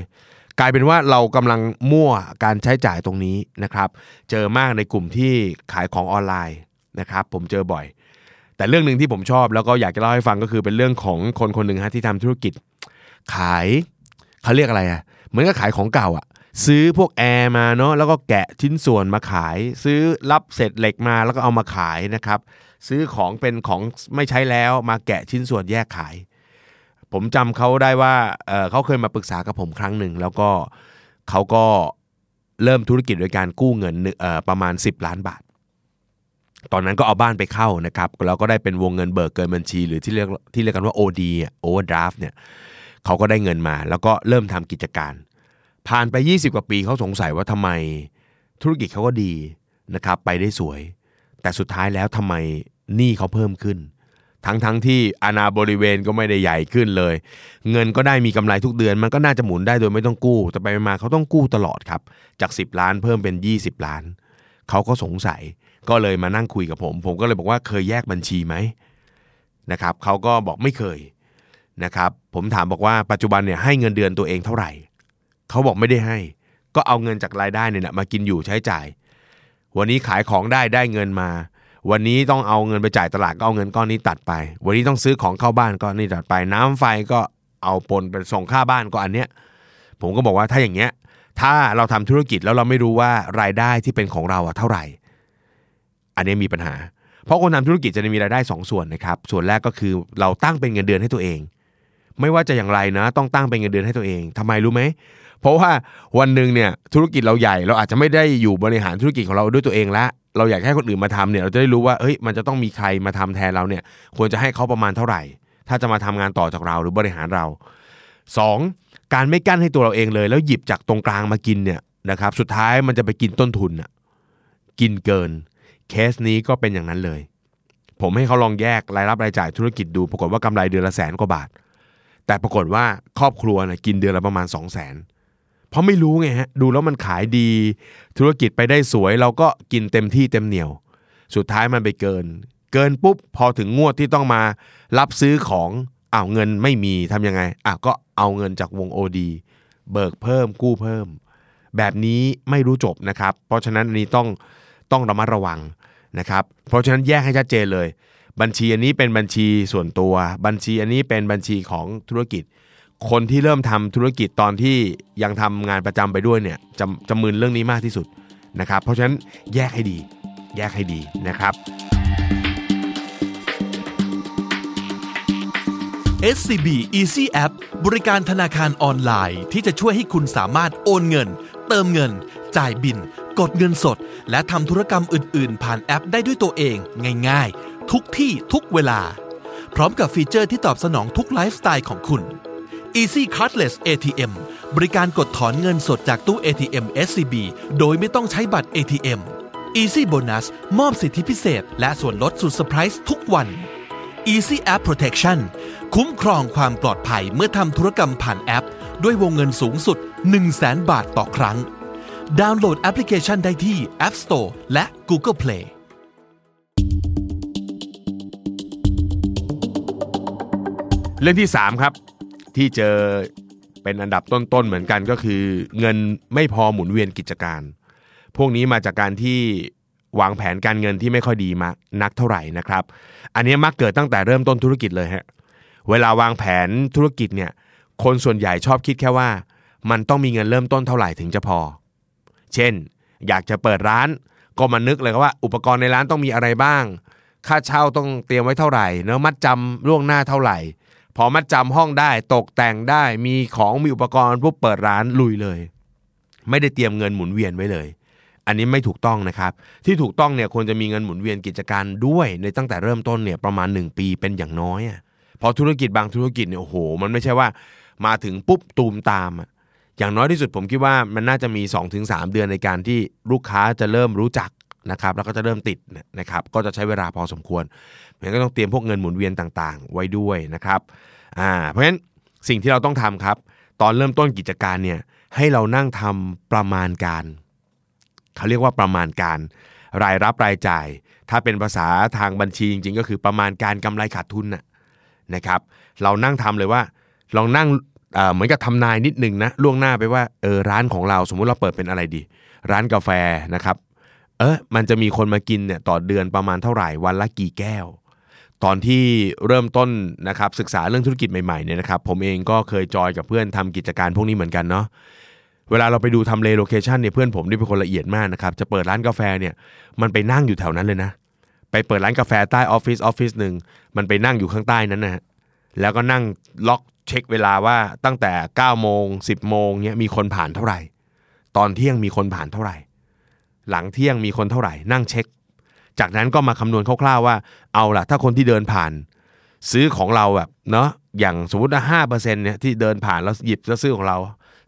[0.60, 2.12] กลายเป็นว่าเรากำลังมั่ว
[2.44, 3.89] การใช้จ่ายตรงนี้นะครับ
[4.30, 5.34] เจอมากในกลุ่มที่
[5.74, 6.60] ขายของออนไลน์
[7.00, 7.86] นะครับ ผมเจอบ่อย
[8.58, 12.53] แต่เรื่องหนึ่งที่ผมชอบแล้วก็อยากจะเล่าให้ฟังก็คือเป็นเรื่องของคนคนหนึ่งฮะที่ทำธุรกิจ
[13.36, 13.68] ขาย
[14.44, 16.25] เขาเรียกอะไรอะ่ะเหมือนกับขายของเก่าอะ่ะ
[16.65, 20.00] ซื้อพวกแอร์มาเนาะแล้วก็แกะชิ้นส่วนมาขาย ซื้อ
[20.32, 22.39] รับเศษเหล็กมาแล้วก็เอามาขายนะครับ
[22.88, 23.82] ซื้อของเป็นของ
[24.15, 26.15] ไม่ใช้แล้วมาแกะชิ้นส่วนแยกขาย
[27.13, 28.13] ผมจำเขาได้ว่า
[28.48, 30.50] เเขาเคยมาปรึกษากับผมครั้งหนึ่ง แล้วก็
[31.30, 31.65] เขาก็
[32.63, 33.96] เริ่มธุรกิจโดยการกู้เงิน
[34.50, 35.41] ประมาณ 10 ล้านบาท
[36.74, 42.34] ตอนนั้นก็เอาบ้านไปเข้านะครับแล้วก็ได้เป็นวงเงินเบิกเกินบัญชี หรือที่เรียกที่เรียกกันว่า OD อะ overdraft เนี่ย
[43.06, 45.13] เขาก็ได้เงินมา แล้วก็เริ่มทำกิจการ
[45.88, 47.70] ผ่านไป 20 กว่าปีเขาสงสัยว่าทำไม
[48.62, 49.34] ธุรกิจเขาก็ดี
[49.96, 50.80] นะครับไปได้สวย
[51.41, 52.34] แต่สุดท้ายแล้วทำไม
[52.96, 53.77] หนี้เขาเพิ่มขึ้น
[54.45, 57.15] ทั้งทั้งที่อาณาบริเวณก็ไม่ได้ใหญ่ขึ้นเลย
[57.71, 62.01] เงินก็ได้มีกำไรทุกเดือน มันก็น่าจะหมุนได้โดยไม่ต้องกู้ แต่ไปมาเขาต้องกู้ตลอดครับ
[62.41, 64.03] จาก 10 ล้านเพิ่มเป็น 20 ล้าน
[64.69, 65.41] เขาก็สงสัย
[65.89, 68.55] ก็เลยมานั่งคุยกับผม ผมก็เลยบอกว่าเคยแยกบัญชีไหม
[69.71, 71.00] นะครับเขาก็บอกไม่เคย
[71.83, 74.71] นะครับผมถามบอกว่าปัจจุบันเนี่ยให้เงินเดือนตัวเองเท่าไหร่
[75.50, 76.17] เขาบอกไม่ได้ให้
[76.75, 78.86] ก็เอาเงินจากรายได้เนี่ยมากินอยู่ใช้จ่าย
[79.77, 81.29] วันนี้ขายของได้ได้เงินมา
[81.89, 84.31] วันนี้ต้องเอาเงินไปจ่ายตลาดก็เอาเงินก้อนนี้ตัดไป
[84.65, 87.19] วันนี้ต้องซื้อของเข้าบ้านก็นี่ตัดไป น้ำไฟก็
[87.63, 89.27] เอาปนเป็นส่งค่าบ้านก็อันเนี้ย
[90.01, 90.91] ผมก็บอกว่าถ้าอย่างเงี้ย
[91.41, 93.11] ถ้าเราทำธุรกิจแล้วเราไม่รู้ว่า
[93.41, 94.83] รายได้ที่เป็นของเราอะเท่าไหร่
[96.17, 96.73] อันนี้มีปัญหา
[97.25, 101.39] เพราะคนทำธุรกิจจะมีรายได้2ส่วนนะครับ ส่วนแรกก็คือเราตั้งเป็นเงินเดือนให้ตัวเอง
[102.19, 104.81] ไม่ว่าจะอย่างไรนะ ต้องตั้งเป็นเงินเดือนให้ตัวเองทำไมรู้ไหม
[105.41, 105.69] เพราะว่า
[106.19, 113.83] วันหนึ่งเนี่ยธุรกิจเราใหญ่ เราอาจจะไม่ได้อยู่บริหารธุรกิจของเราด้วยตัวเองล้ว เราอยากให้คนอื่นมาทำเนี่ย เราจะได้รู้ว่าเฮ้ยมันจะต้องมีใครมาทำแทนเราเนี่ย
[114.17, 115.21] ควรจะให้เขาประมาณเท่าไหร่
[115.67, 117.45] ถ้าจะมาทำงานต่อจากเราหรือบริหารเรา
[118.29, 119.13] 2.
[119.13, 123.89] การไม่กั้นให้ตัวเราเองเลย แล้วหยิบจากตรงกลางมากินเนี่ยนะครับ สุดท้ายมันจะไปกินต้นทุนอะ
[124.79, 125.31] กินเกิน
[125.89, 127.19] เคสนี้ก็เป็นอย่างนั้นเลย
[128.01, 131.50] ผมให้เขาลองแยกรายรับรายจ่ายธุรกิจดู ปรากฏว่ากำไรเดือนละแสนกว่าบาท
[132.27, 132.85] แต่ปรากฏว่า
[133.19, 134.95] ครอบครัวนะกินเดือนละประมาณ 2 0 0แสน
[135.72, 137.50] เพราะไม่รู้ไงฮะดูแล้วมันขายดี
[138.18, 140.70] ธุรกิจไปได้สวย เราก็กินเต็มที่เต็มเหนียว
[141.36, 142.25] สุดท้ายมันไปเกิน
[142.74, 144.42] เกินปุ๊บพอถึงงวดที่ต้องมา
[144.98, 145.70] รับซื้อของ
[146.13, 149.20] อ้าวเงินไม่มีทำยังไงอะก็เอาเงินจากวง OD
[149.92, 151.08] เบิกเพิ่มกู้เพิ่ม
[151.78, 154.28] แบบนี้ไม่รู้จบนะครับ เพราะฉะนั้นอันนี้ต้อง
[154.92, 155.60] ต้องระมัดระวัง
[156.20, 157.88] นะครับ เพราะฉะนั้นแยกให้ชัดเจนเลย
[158.42, 160.13] บัญชีอันนี้เป็นบัญชีส่วนตัว
[160.46, 162.44] บัญชีอันนี้เป็นบัญชีของธุรกิจ
[163.10, 164.77] คนที่เริ่มทำธุรกิจตอนที่
[165.24, 168.05] ยังทำงานประจำไปด้วยเนี่ยจะจะมึนเรื่องนี้มากที่สุด
[168.60, 169.15] นะครับ เพราะฉะนั้น
[169.55, 169.98] แยกให้ดี
[170.58, 171.53] แยกให้ดีนะครับ
[176.36, 176.67] SCB
[177.00, 177.51] Easy App
[177.86, 181.29] บริการธนาคารออนไลน์ ที่จะช่วยให้คุณสามารถโอนเงิน
[181.67, 182.12] เติมเงิน
[182.58, 182.98] จ่ายบิล
[183.39, 183.98] กดเงินสด
[184.29, 186.77] และทำธุรกรรมอื่น ๆ ผ่านแอปได้ด้วยตัวเอง
[187.27, 189.01] ง่าย ๆ ทุกที่ทุกเวลา
[189.75, 192.24] พร้อมกับ feature ที่ตอบสนองทุกไลฟ์สไตล์ของคุณ
[193.00, 194.31] Easy Cardless ATM
[194.75, 197.33] บริการกดถอนเงินสดจากตู้ ATM SCB
[197.77, 199.19] โดยไม่ต้องใช้บัตร ATM
[199.81, 200.45] Easy Bonus
[200.79, 203.48] มอบสิทธิพิเศษ และส่วนลดสุดเซอร์ไพรส์ทุกวัน
[204.33, 205.39] Easy App Protection
[205.95, 208.67] คุ้มครองความปลอดภัยเมื่อทำธุรกรรมผ่านแอป
[209.03, 209.98] ด้วยวงเงินสูงสุด
[210.43, 211.57] 100,000 บาทต่อครั้ง
[212.39, 215.63] ดาวน์โหลดแอปพลิเคชันได้ที่ App Store และ Google Play
[221.21, 221.93] เรื่องที่ 3 ครับ
[222.55, 222.96] ที่เจอ
[223.84, 225.41] เป็นอันดับต้นๆเหมือนกันก็คือ
[225.79, 225.98] เงิน
[226.34, 227.62] ไม่พอหมุนเวียนกิจการ
[228.38, 229.39] พวกนี้มาจากการที่
[230.20, 231.70] วางแผนการเงินที่ไม่ค่อยดีมา
[232.01, 232.84] นักเท่าไหร่นะครับ
[233.36, 235.25] อันนี้มักเกิดตั้งแต่เริ่มต้นธุรกิจเลยฮะ
[235.89, 237.51] เวลาวางแผนธุรกิจเนี่ย
[238.03, 239.29] คนส่วนใหญ่ชอบคิดแค่ว่า
[239.89, 241.60] มันต้องมีเงินเริ่มต้นเท่าไหร่ถึงจะพอ
[242.53, 242.74] เช่น
[243.27, 244.08] อยากจะเปิดร้าน
[244.60, 246.84] ก็มานึกเลยว่าอุปกรณ์ในร้านต้องมีอะไรบ้าง
[247.48, 250.58] ค่าเช่าต้องเตรียมไว้เท่าไหร่ เนื้อมัดจำล่วงหน้าเท่าไหร่
[251.18, 255.60] พอมัดจำห้องได้ตกแต่งได้มีของมีอุปกรณ์ปุ๊บเปิดร้านลุยเลย
[256.50, 257.88] ไม่ได้เตรียมเงินหมุนเวียนไว้เลย
[258.48, 259.51] อันนี้ไม่ถูกต้องนะครับ
[259.85, 264.81] ที่ถูกต้องเนี่ยควรจะมีเงินหมุนเวียนกิจการด้วย ในตั้งแต่เริ่มต้นเนี่ยประมาณ 1 ปีเป็นอย่างน้อย
[265.42, 267.48] พอธุรกิจบางธุรกิจเนี่ยโอ้โห มันไม่ใช่ว่า
[268.05, 269.50] มาถึงปุ๊บตูมตามอะ
[269.98, 271.62] อย่างน้อยที่สุดผมคิดว่ามันน่าจะมี
[271.98, 273.00] 2-3 เดือนในการที่
[273.31, 274.50] ลูกค้าจะเริ่มรู้จัก
[274.92, 275.77] นะครับแล้วก็จะเริ่มติด
[276.20, 277.64] นะครับก็จะใช้เวลาพอสมควร
[278.20, 280.81] มันก็ต้องเตรียมพวกเงินหมุนเวียนต่างๆ ไว้ด้วยนะครับ
[281.39, 282.00] อ่าเพราะฉะนั้น
[282.48, 283.37] สิ่งที่เราต้องทำครับ
[283.81, 285.00] ตอนเริ่มต้นกิจการเนี่ย
[285.35, 287.25] ให้เรานั่งทำประมาณการ
[288.35, 289.39] เขาเรียกว่าประมาณการ
[290.03, 290.87] รายรับรายจ่าย
[291.29, 294.63] ถ้าเป็นภาษาทางบัญชีจริง ๆ ก็คือประมาณการกำไรขาดทุนนะ
[295.35, 295.59] นะครับ
[296.03, 296.81] เรานั่งทำเลยว่า
[297.35, 297.67] ลองนั่ง
[298.15, 302.22] เอ่อเหมือนกับทำนายนิดนึงนะล่วงหน้าไปว่าเออร้านของเราสมมุติเราเปิดเป็นอะไรดี
[302.72, 303.09] ร้านกาแฟ
[303.55, 303.77] นะครับ
[304.39, 307.85] เออมันจะมีคนมากินเนี่ยต่อเดือนประมาณเท่าไหร่วันละกี่แก้ว
[308.63, 309.03] ตอนที่
[309.47, 309.89] เริ่มต้น
[310.29, 314.85] นะครับศึกษาเรื่องธุรกิจใหม่ๆเนี่ยนะครับผมเองก็เคยจอยกับเพื่อนทำกิจการพวกนี้เหมือนกันเนาะ
[315.71, 319.53] เวลาเราไปดูทำเล location เนี่ยเพื่อนผมนี่เป็นคนละเอียดมากนะครับจะเปิดร้านกาแฟเนี่ย
[320.01, 321.11] มันไปนั่งอยู่แถวนั้นเลยนะ
[321.71, 323.53] ไปเปิดร้านกาแฟใต้ออฟฟิศออฟฟิศหนึ่ง
[323.97, 325.21] มันไปนั่งอยู่ข้างใต้นั้นนะฮะ
[325.79, 326.24] แล้วก็นั่ง
[326.68, 330.79] log เช็คเวลาว่าตั้งแต่9โมง10โมงเนี่ยมีคนผ่านเท่าไหร่
[331.57, 332.75] ตอนเที่ยงมีคนผ่านเท่าไหร่
[333.69, 335.25] หลังเที่ยงมีคนเท่าไหร่ นั่งเช็ค
[336.00, 337.36] จากนั้นก็มาคำนวณคร่าวๆว่า
[337.74, 338.92] เอาล่ะ ถ้าคนที่เดินผ่าน
[339.72, 344.18] ซื้อของเราแบบเนาะอย่างสมมติว่าห้าเปอร์เซ็นเนี่ยที่เดินผ่านแล้วหยิบแล้วซื้อของเรา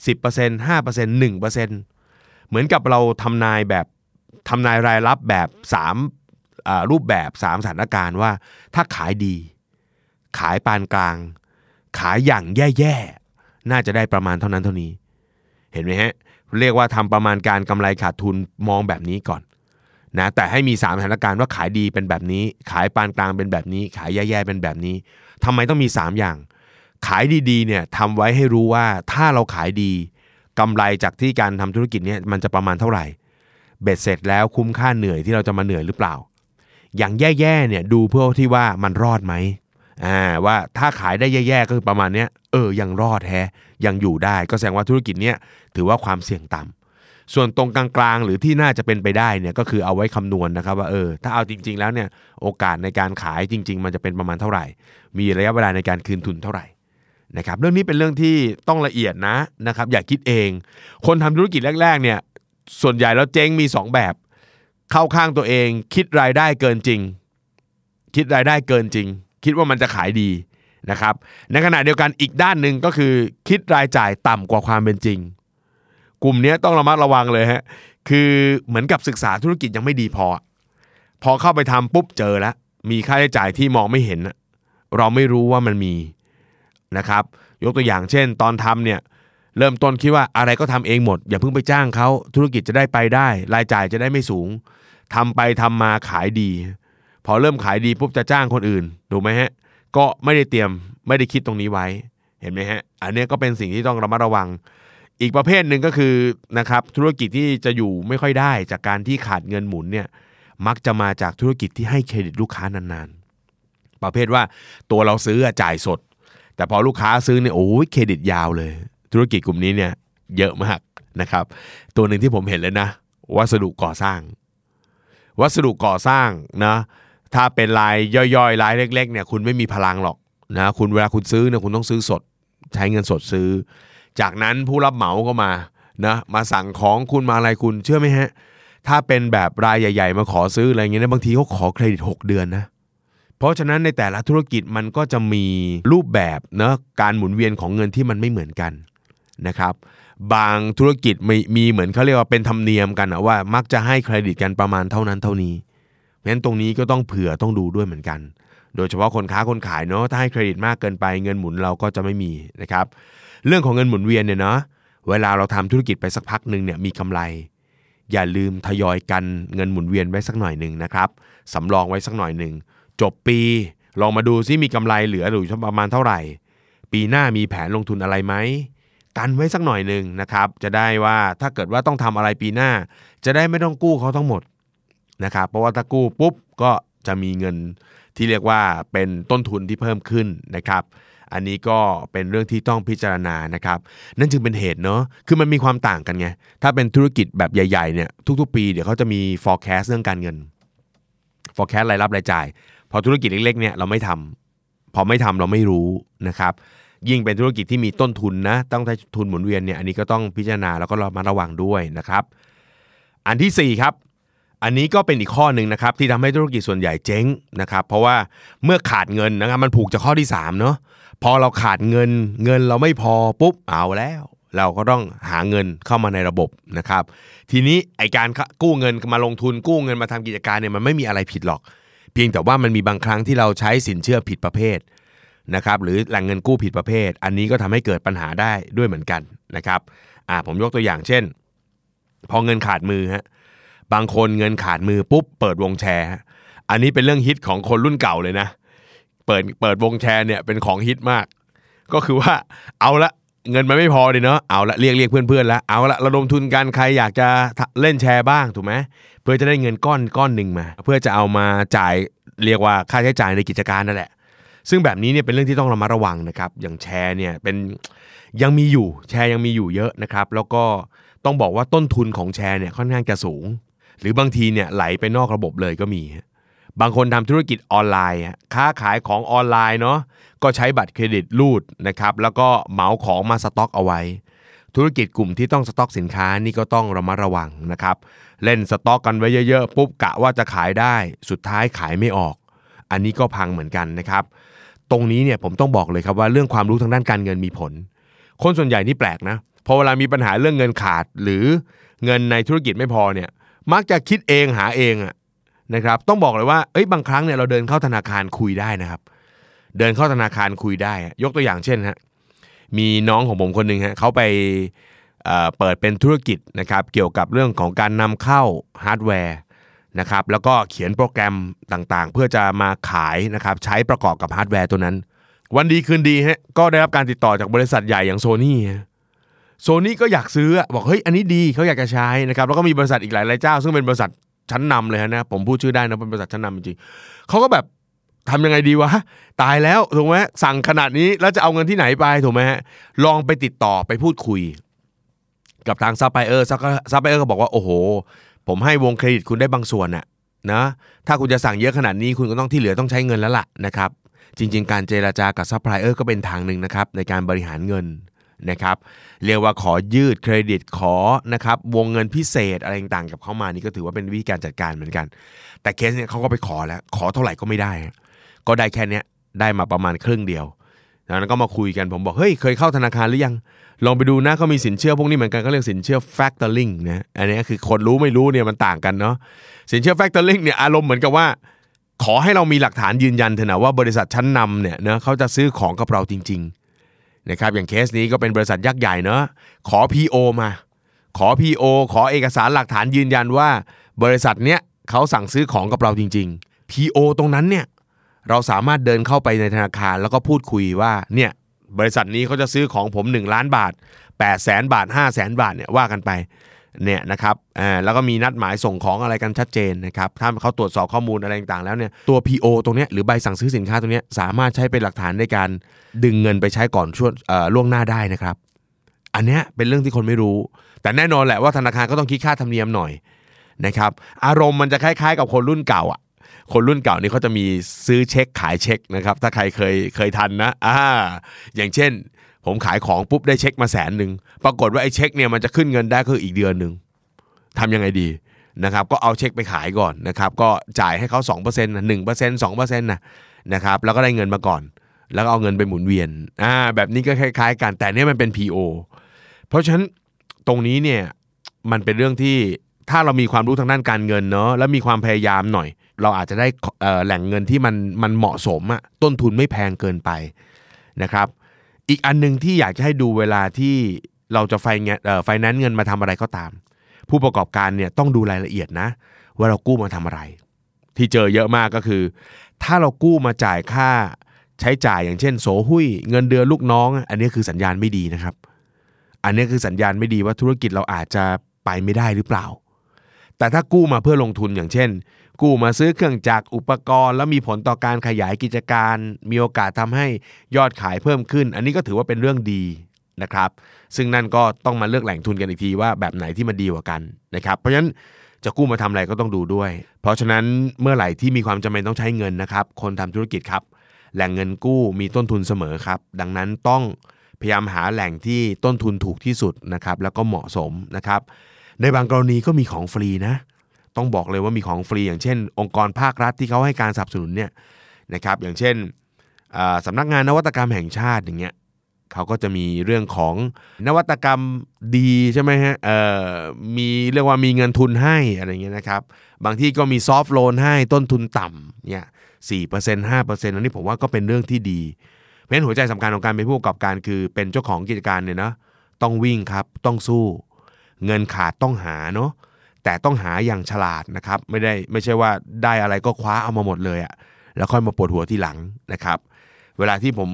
[0.07, 1.69] สิบเปอร์เซ็นห้าเปอร์เซ็นหนึ่งเปอร์เซ็น
[2.47, 3.85] เหมือนกับเราทำนายแบบ
[4.49, 5.95] ทำนายรายรับแบบสาม
[6.91, 8.31] รูปแบบสามสถานการณ์ว่า
[8.75, 9.35] ถ้าขายดี
[10.39, 11.17] ขายปานกลาง
[11.99, 14.91] ขายอย่างแย่ๆน่าจะได้ประมาณเท่านั้นเท่านี้
[15.73, 16.13] เห็นไหมฮะ
[16.59, 18.35] เรียกว่าทำประมาณการกำไรขาดทุน
[18.67, 19.41] มองแบบนี้ก่อน
[20.19, 24.95] นะแต่ให้มี 3 สถานการณ์ว่าขายดีเป็นแบบนี้ ขายปานกลางเป็นแบบนี้ ขายแย่ๆเป็นแบบนี้
[25.43, 26.37] ทำไมต้องมี 3 อย่าง
[27.07, 29.91] ขายดีๆเนี่ยทำไว้ให้รู้ว่าถ้าเราขายดี
[30.59, 33.05] กำไรจากที่การทำธุรกิจเนี่ยมันจะประมาณเท่าไหร่
[33.83, 36.15] เบ็ดเสร็จแล้วคุ้มค่าเหนื่อยที่เราจะมาเหนื่อยหรือเปล่า
[36.97, 39.33] อย่างแย่ๆเนี่ยดูเพื่อที่ว่ามันรอดไหม
[40.05, 43.33] อ่าว่าถ้าขายได้แย่ๆก็คือประมาณเนี้ยเออยังรอดแฮ
[43.85, 45.35] ยังอยู่ได้ ก็แสดงว่าธุรกิจเนี้ย
[45.75, 46.82] ถือว่าความเสี่ยงต่ำ
[47.33, 52.07] ส่วนตรงกลางๆ หรือที่น่าจะเป็นไปได้เนี่ยก็คือเอาไว้คำนวณนะครับว่าเออถ้าเอาจริง ๆ แล้วเนี่ย
[52.41, 54.65] โอกาสในการขายจริง ๆ มันจะเป็นประมาณเท่าไหร่
[55.17, 56.65] มีระยะเวลาในการคืนทุนเท่าไหร่
[57.37, 58.35] นะครับเรื่องนี้เป็นเรื่องที่
[58.67, 59.35] ต้องละเอียดนะ
[59.67, 60.49] นะครับอย่าคิดเอง
[61.05, 62.19] คนทำธุรกิจแรกๆเนี่ย
[62.81, 64.13] ส่วนใหญ่แล้วเจ๊งมี 2 แบบ
[64.91, 67.01] เข้าข้างตัวเอง คิดรายได้เกินจริง
[68.15, 69.07] คิดรายได้เกินจริง
[69.43, 70.29] คิดว่ามันจะขายดี
[70.91, 71.13] นะครับ
[71.51, 73.13] ในขณะเดียวกันอีกด้านหนึ่งก็คือ
[73.49, 75.19] คิดรายจ่ายต่ำกว่าความเป็นจริง
[76.23, 77.61] กลุ่มนี้ต้องระมัดระวังเลยฮะ
[78.09, 78.29] คือ
[78.67, 80.27] เหมือนกับศึกษาธุรกิจยังไม่ดีพอ
[81.23, 82.55] พอเข้าไปทำปุ๊บเจอแล้ว
[82.89, 84.19] มีค่าใช้จ่ายที่มองไม่เห็น
[84.97, 85.93] เราไม่รู้ว่ามันมี
[86.97, 87.23] นะครับ
[87.63, 88.99] ยกตัวอย่างเช่น ตอนทำเนี่ย
[89.57, 94.47] เริ่มต้นคิดว่าอะไรก็ทำเองหมด อย่าเพิ่งไปจ้างเขาธุรกิจจะได้ไปได้ รายจ่ายจะได้ไม่สูง
[95.15, 96.49] ทำไปทำมาขายดี
[97.25, 99.49] พอเริ่มขายดีปุ๊บจะจ้างคนอื่นถูกไหมฮะ
[99.97, 100.69] ก็ไม่ได้เตรียม
[101.07, 101.85] ไม่ได้คิดตรงนี้ไว้
[102.41, 104.47] เห็นไหมฮะอันนี้ก็เป็นสิ่งที่ต้องระมัดระวัง
[105.23, 106.13] อีกประเภทหนึ่งก็คือ
[106.59, 110.07] นะครับธุรกิจที่จะอยู่ไม่ค่อยได้จากการที่ขาดเงินหมุนเนี่ย
[110.67, 114.43] มักจะมาจากธุรกิจที่ให้เครดิตลูกค้านานๆ ประเภทว่า
[114.91, 115.99] ตัวเราซื้อจ่ายสด
[116.55, 118.71] แต่พอลูกค้าซื้อเนี่ยโอ้ยเครดิตยาวเลย
[119.13, 119.91] ธุรกิจกลุ่มนี้เนี่ย
[120.37, 120.79] เยอะมาก
[121.21, 121.45] นะครับ
[121.95, 122.87] ตัวหนึ่งที่ผมเห็นเลยนะ
[123.37, 124.19] วัสดุก่อสร้าง
[125.41, 126.29] วัสดุก่อสร้าง
[126.65, 126.75] นะ
[127.33, 130.17] ถ้าเป็นลายย่อยๆลายเล็ก ๆ เนี่ยคุณไม่มีพลังหรอก
[130.57, 132.21] นะคุณเวลาคุณซื้อเนี่ยคุณต้องซื้อสด
[132.73, 133.49] ใช้เงินสดซื้อ
[134.19, 135.51] จากนั้นผู้รับเหมาก็มา
[136.05, 138.29] นะมาสั่งของคุณมาอะไรคุณเชื่อไหมฮะ
[138.87, 142.63] ถ้าเป็นแบบรายใหญ่ ๆ มาขอซื้ออะไรเงี้ยนะบางทีเขาขอเครดิต 6 เดือนนะ
[143.37, 145.45] เพราะฉะนั้นในแต่ละธุรกิจมันก็จะมี
[145.91, 148.71] รูปแบบเนะการหมุนเวียนของเงินที่มันไม่เหมือนกัน
[149.47, 149.73] นะครับ
[150.33, 155.53] บางธุรกิจมีมีเหมือนเขาเรียกว่าเป็นธรรมเนียมกันนะว่ามักจะให้เครดิตกันประมาณเท่านั้นเท่านี้
[156.17, 158.19] เพราะฉะนั้นตรงนี้ก็ต้องเผื่อต้องดูด้วยเหมือนกัน
[158.75, 162.85] โดยเฉพาะคนค้าคนขายเนาะถ้าให้เครดิตมากเกินไปเงินหมุนเราก็จะไม่มีนะครับ
[163.47, 164.59] เรื่องของเงินหมุนเวียนเนี่ยเนาะ
[165.09, 167.19] เวลาเราทำธุรกิจไปสักพักหนึ่งเนี่ยมีกำไร
[168.11, 169.23] อย่าลืมทยอยกัน
[169.55, 171.09] เงินหมุนเวียนไว้สักหน่อยหนึ่งนะครับ
[171.53, 172.53] สำรองไว้สักหน่อยหนึ่ง
[173.01, 173.39] จบปี
[174.01, 176.19] ลองมาดูซิมีกำไรเหลืออยู่ประมาณเท่าไหร่
[176.91, 178.33] ปีหน้ามีแผนลงทุนอะไรไหม
[179.17, 182.71] กันไว้สักหน่อยหนึ่งนะครับ จะได้ว่าถ้าเกิดว่าต้องทำอะไรปีหน้า
[183.25, 184.41] จะได้ไม่ต้องกู้เขาทั้งหมด
[185.23, 186.71] นะครับเพราะว่าถ้ากู้ปุ๊บก็
[187.07, 187.55] จะมีเงิน
[188.17, 190.83] ที่เรียกว่าเป็นต้นทุนที่เพิ่มขึ้นนะครับ
[191.33, 191.79] อันนี้ก็
[192.11, 193.79] เป็นเรื่องที่ต้องพิจารณานะครับ
[194.19, 196.27] นั่นจึงเป็นเหตุเนาะคือมันมีความต่างกันไง
[196.61, 200.35] ถ้าเป็นธุรกิจแบบใหญ่ๆเนี่ยทุกๆ ปีเดี๋ยวเขาจะมี forecast เรื่องการเงิน
[201.55, 202.45] forecast รายรับรายจ่าย
[202.91, 205.87] พอธุรกิจเล็กๆเนี่ยเราไม่ทำพอไม่ทำเราไม่รู้
[206.27, 206.53] นะครับ
[207.09, 212.23] ยิ่งเป็นธุรกิจที่มีต้นทุนนะต้องใช้ทุนหมุนเวียนเนี่ยอันนี้ก็ต้องพิจารณาแล้วก็ระมัดระวังด้วยนะครับ
[213.27, 213.93] อันที่4ครับ
[214.63, 217.25] อันนี้ก็เป็นอีกข้อหนึ่งนะครับที่ทำให้ธุรกิจส่วนใหญ่เจ๊ง
[217.61, 218.15] นะครับ เพราะว่า
[218.65, 220.75] เมื่อขาดเงินนะครับมันผูกจากข้อที่3เนาะ
[221.23, 222.11] พอเราขาดเงิน
[222.43, 224.21] เงินเราไม่พอปุ๊บเอาแล้ว
[224.57, 227.03] เราก็ต้องหาเงินเข้ามาในระบบนะครับ
[227.51, 228.27] ทีนี้ไอการ
[228.63, 231.61] กู้เงินมาลงทุนกู้เงินมาทำกิจการเนี่ยมันไม่มีอะไรผิดหรอก
[232.13, 234.79] เพียงแต่ว่ามันมีบางครั้งที่เราใช้สินเชื่อผิดประเภท
[235.55, 239.21] นะครับหรือแหล่งเงินกู้ผิดประเภท อันนี้ก็ทำให้เกิดปัญหาได้ด้วยเหมือนกัน
[239.55, 239.79] นะครับ
[240.29, 241.23] อ่าผมยกตัวอย่างเช่น
[242.29, 243.23] พอเงินขาดมือฮะ
[243.93, 246.07] บางคนเงินขาดมือปุ๊บเปิดวงแชร์
[246.69, 248.47] อันนี้เป็นเรื่องฮิตของคนรุ่นเก่าเลยนะ
[249.25, 251.25] เปิดเปิดวงแชร์เนี่ยเป็นของฮิตมาก
[251.93, 252.33] ก็คือว่า
[252.81, 253.11] เอาละ
[253.51, 257.27] เงินมันไม่พอเลยเนาะเอาละเรียกเรียกเพื่อนๆแล้วเอาละระดมทุนกันใครอยากจะ
[257.81, 258.73] เล่นแชร์บ้างถูกไหม
[259.23, 261.45] เพื่อจะได้เงินก้อนก้อนหนึ่งมา เพื่อจะเอามา
[261.77, 261.93] จ่าย
[262.45, 264.09] เรียกว่าค่าใช้จ่ายในกิจการนั่นแหละ
[264.69, 267.55] ซึ่งแบบนี้เนี่ยเป็นเรื่องที่ต้องระมัดระวังนะครับ อย่างแชร์เนี่ยเป็น
[268.41, 270.63] ยังมีอยู่แชร์ยังมีอยู่เยอะนะครับ แล้วก็
[271.25, 273.43] ต้องบอกว่าต้นทุนของแชร์เนี่ยค่อนข้างจะสูง
[273.99, 276.03] หรือบางทีเนี่ยไหลไปนอกระบบเลยก็มี
[276.81, 278.21] บางคนทำธุรกิจออนไลน์
[278.53, 279.99] ค้าขายของออนไลน์เนาะ
[280.43, 283.99] ก็ใช้บัตรเครดิตรูดนะครับแล้วก็เหมาของมาสต็อกเอาไว้
[284.75, 287.95] ธุรกิจกลุ่มที่ต้องสต็อกสินค้านี่ก็ต้องระมัดระวังนะครับ
[288.43, 290.95] เล่นสต็อกกันไว้เยอะๆปุ๊บกะว่าจะขายได้
[291.29, 292.35] สุดท้ายขายไม่ออก
[292.91, 294.23] อันนี้ก็พังเหมือนกันนะครับ
[294.91, 297.71] ตรงนี้เนี่ยผมต้องบอกเลยครับว่าเรื่องความรู้ทางด้านการเงินมีผล
[298.43, 301.43] คนส่วนใหญ่นี่แปลกนะพอเวลามีปัญหาเรื่องเงินขาดหรือ
[302.05, 303.29] เงินในธุรกิจไม่พอเนี่ย
[303.71, 305.13] มักจะคิดเองหาเองอะ
[305.75, 309.01] นะครับต้องบอกเลยว่าเอ้ยบางครั้งเนี่ยเราเดินเข้าธนาคารคุยได้นะครับ
[309.77, 311.97] เดินเข้าธนาคารคุยได้ ยกตัวอย่างเช่นฮะ
[312.77, 314.21] มีน้องของผมคนหนึ่งฮะเขาไป
[315.57, 318.41] เปิดเป็นธุรกิจนะครับเกี่ยวกับเรื่องของการนำเข้า
[318.83, 319.37] ฮาร์ดแวร์
[319.99, 321.35] นะครับแล้วก็เขียนโปรแกรม
[321.73, 324.95] ต่างๆ เพื่อจะมาขายนะครับใช้ประกอบกับฮาร์ดแวร์ตัวนั้น
[325.55, 328.59] วันดีคืนดีฮะก็ได้รับการติดต่อจากบริษัทใหญ่อย่างโซนี่
[329.61, 334.09] โซนี่ก็อยากซื้อบอกเฮ้ยอันนี้ดีเขาอยากจะใช้นะครับแล้วก็มีบริษัทอีกหลายๆเจ้า ซึ่งเป็นบริษัท
[334.51, 336.77] ชั้นนำเลยนะ ผมพูดชื่อได้นะเป็นบริษัทชั้นนำจริง
[337.29, 337.65] เขาก็แบบ
[338.29, 338.91] ทำยังไงดีวะ
[339.41, 342.59] ตายแล้วถูกไหมสั่งขนาดนี้แล้วจะเอาเงินที่ไหนไปถูกไหมฮะ
[343.05, 344.41] ลองไปติดต่อไปพูดคุย
[345.67, 346.55] กับทางซัพพลายเออร์ซั
[346.97, 347.69] พพลายเออร์ก็บอกว่าโอ้โห
[348.47, 350.05] ผมให้วงเครดิตคุณได้บางส่วนน่ะ
[350.51, 350.63] นะ
[351.07, 353.89] ถ้าคุณจะสั่งเยอะขนาดนี้คุณก็ต้องที่เหลือต้องใช้เงินแล้วล่ะนะครับ
[354.37, 357.85] จริง ๆ การเจราจากับซัพพลายเออร์ก็เป็นทางหนึ่งนะครับในการบริหารเงิน
[358.51, 358.77] นะครับ
[359.25, 360.95] เรียกว่าขอยืดเครดิตขอ
[361.33, 365.05] นะครับวงเงินพิเศษอะไรต่างๆกับเขามานี่ก็ถือว่าเป็นวิธีการจัดการเหมือนกัน
[365.61, 367.71] แต่เคสเนี่ยเขาก็ไปขอแล้ว ขอเท่าไหร่ก็ไม่ได้
[368.47, 369.03] ก็ได้แค่เนี้ย
[369.39, 370.45] ได้มาประมาณครึ่งเดียว
[371.21, 373.35] แล้วก็มาคุยกันผมบอกเฮ้ยเคยเข้าธนาคารหรือยัง
[373.85, 379.15] ลองไปดูนะเขามีสินเชื่อพวกนี้เหมือนกันก็เรียกสินเชื่อ factoring นะอันนี้คือคนรู้ไม่รู้เนี่ยมันต่างกันเนาะ
[379.71, 381.25] สินเชื่อ factoring เนี่ยอารมณ์เหมือนกับว่า
[382.03, 386.62] ขขอให้เรามีหลักฐานยืนยันเถอะนะว่าบริษัทชั้นนำเนี่ยเนะเขาจะซื้อของกับเราจริง ๆ
[387.29, 389.21] นะครับอย่างเคสนี้ก็เป็นบริษัทยักษ์ใหญ่เนาะ
[389.69, 390.49] ขอ PO มา
[391.17, 393.49] ขอ PO ขอเอกสารหลักฐานยืนยันว่า
[394.03, 394.59] บริษัทเนี้ย
[394.89, 397.65] เขาสั่งซื้อของกับเราจริง ๆ PO ตรงนั้นเนี่ย
[398.29, 401.31] เราสามารถเดินเข้าไปในธนาคารแล้วก็พูดคุยว่าเนี่ย
[401.79, 406.11] บริษัทนี้เขาจะซื้อของผม 1 ล้านบาท8 0 0แสนบาท 5 0 0แสนบาทเนี่ยว่ากันไป
[406.83, 415.49] เนี่ยนะครับอ่าแล้วก็มีนัดหมายส่งของอะไรกันชัดเจนนะครับถ้าเขาตรวจสอบข้อมูลอะไรต่างๆแล้วเนี่ยตัว PO ตรงเนี้ยหรือใบสั่งซื้อสินค้าตรงเนี้ยสามารถใช้เป็นหลักฐานในการ
[416.03, 418.35] ดึงเงินไปใช้ก่อนช่วงเอ่อล่วงหน้าได้นะครับ
[419.15, 420.37] อันเนี้ยเป็นเรื่องที่คนไม่รู้
[420.81, 422.91] แต่แน่นอนแหละว่าธนาคารก็ต้องคิดค่าธรรมเนียมหน่อย
[423.65, 423.91] นะครับ
[424.25, 426.01] อารมณ์มันจะคล้ายๆ กับคนรุ่นเก่าอะ
[426.53, 427.45] คนรุ่นเก่านี่เขาจะมี
[427.85, 430.79] ซื้อเช็คขายเช็คนะครับถ้าใครเคยเคยทันนะอ่า
[431.55, 431.91] อย่างเช่น
[432.45, 434.11] ผมขายของปุ๊บได้เช็คมาแสนหนึ่ง
[434.43, 436.71] ปรากฏว่าไอ้เช็คเนี่ยมันจะขึ้นเงินได้คืออีกเดือนหนึ่ง
[437.59, 438.07] ทำยังไงดี
[438.63, 442.99] นะครับก็เอาเช็คไปขายก่อนนะครับก็จ่ายให้เขา2%นะ1% 2%นะ
[443.53, 444.61] นะครับแล้วก็ได้เงินมาก่อน
[445.13, 446.09] แล้วก็เอาเงินไปหมุนเวียน
[446.43, 448.57] อ่าแบบนี้ก็คล้ายๆกันแต่เนี่ยมันเป็น PO
[449.47, 449.83] เพราะฉะนั้น
[450.47, 451.01] ตรงนี้เนี่ย
[451.71, 452.37] มันเป็นเรื่องที่
[452.89, 455.67] ถ้าเรามีความรู้ทางด้านการเงินเนาะแล้วมีความพยายามหน่อย
[456.01, 456.47] เราอาจจะได้
[457.05, 460.09] แหล่งเงินที่มันมันเหมาะสมอะต้นทุนไม่แพงเกินไป
[461.01, 461.27] นะครับ
[461.89, 463.75] อีกอันหนึงที่อยากจะให้ดูเวลาที่
[464.33, 466.51] เราจะไฟเงินไฟแนนซ์เงินมาทำอะไรก็ตาม
[467.09, 468.87] ผู้ประกอบการเนี่ยต้องดูรายละเอียดนะ
[469.37, 470.19] ว่าเรากู้มาทำอะไร
[470.97, 472.03] ที่เจอเยอะมากก็คือ
[472.63, 473.89] ถ้าเรากู้มาจ่ายค่า
[474.59, 478.35] ใช้จ่ายอย่างเช่น โสหุ้ยเงินเดือนลูกน้อง อันนี้คือสัญญาณไม่ดีนะครับ
[479.23, 481.23] อันนี้คือสัญญาณไม่ดีว่าธุรกิจเราอาจจะ
[481.65, 482.45] ไปไม่ได้หรือเปล่า
[483.37, 484.89] แต่ถ้ากู้มาเพื่อลงทุนอย่างเช่น
[485.41, 488.95] กู้มาซื้อเครื่องจักรอุปกรณ์ แล้วมีผลต่อการขยายกิจการ
[489.29, 490.07] มีโอกาสทำให้
[490.55, 492.63] ยอดขายเพิ่มขึ้น อันนี้ก็ถือว่าเป็นเรื่องดี
[493.23, 493.49] นะครับ
[493.95, 497.01] ซึ่งนั่นก็ต้องมาเลือกแหล่งทุนกันอีกทีว่าแบบไหนที่มันดีกว่ากัน
[497.35, 497.89] นะครับ เพราะฉะนั้น
[498.43, 500.43] จะกู้มาทำอะไรก็ต้องดูด้วย เพราะฉะนั้น
[500.81, 503.63] เมื่อไหร่ที่มีความจำเป็นต้องใช้เงินนะครับ คนทำธุรกิจครับ
[504.15, 506.83] แหล่งเงินกู้มีต้นทุนเสมอครับ ดังนั้นต้อง
[507.39, 511.21] พยายามหาแหล่งที่ต้นทุนถูกที่สุดนะครับ แล้วก็เหมาะสมนะครับ
[511.81, 513.35] ในบางกรณีก็มีของฟรีนะ
[513.97, 517.51] ต้องบอกเลยว่ามีของฟรี อย่างเช่น องค์กรภาครัฐที่เขาให้การสนับสนุนเนี่ย
[518.13, 518.75] นะครับอย่างเช่น
[519.85, 521.53] สำนักงานนวัตกรรมแห่งชาติอย่างเงี้ย
[522.13, 523.35] เขาก็จะมีเรื่องของ
[523.87, 524.41] นวัตกรรม
[524.97, 525.75] ดีใช่ไหมฮะ
[526.77, 529.01] มีเรียกว่ามีเงินทุนให้อะไรเงี้ยนะครับ
[529.45, 532.07] บางที่ก็มีซอฟท์โลนให้ต้นทุนต่ำเนี่ย
[532.49, 534.81] สี่เปอร์เซ็นต์ห้าเปอร์เซ็นต์อันนี้ผมว่าก็เป็นเรื่องที่ดี
[535.41, 538.51] เพราะฉะนั้นหัวใจสำคัญของการเป็นผู้ประกอบการคือเป็นเจ้าของกิจการเนี่ยนะ
[539.01, 540.23] ต้องวิ่งครับต้องสู้
[541.05, 542.31] เงินขาดต้องหาเนาะ
[542.83, 545.29] แต่ต้องหาอย่างฉลาดนะครับ ไม่ได้ไม่ใช่ว่า
[545.63, 547.13] ได้อะไรก็คว้าเอามาหมดเลยอะ
[547.57, 548.57] แล้วค่อยมาปวดหัวทีหลัง
[548.93, 549.17] นะครับ
[549.79, 550.29] เวลาที่ผม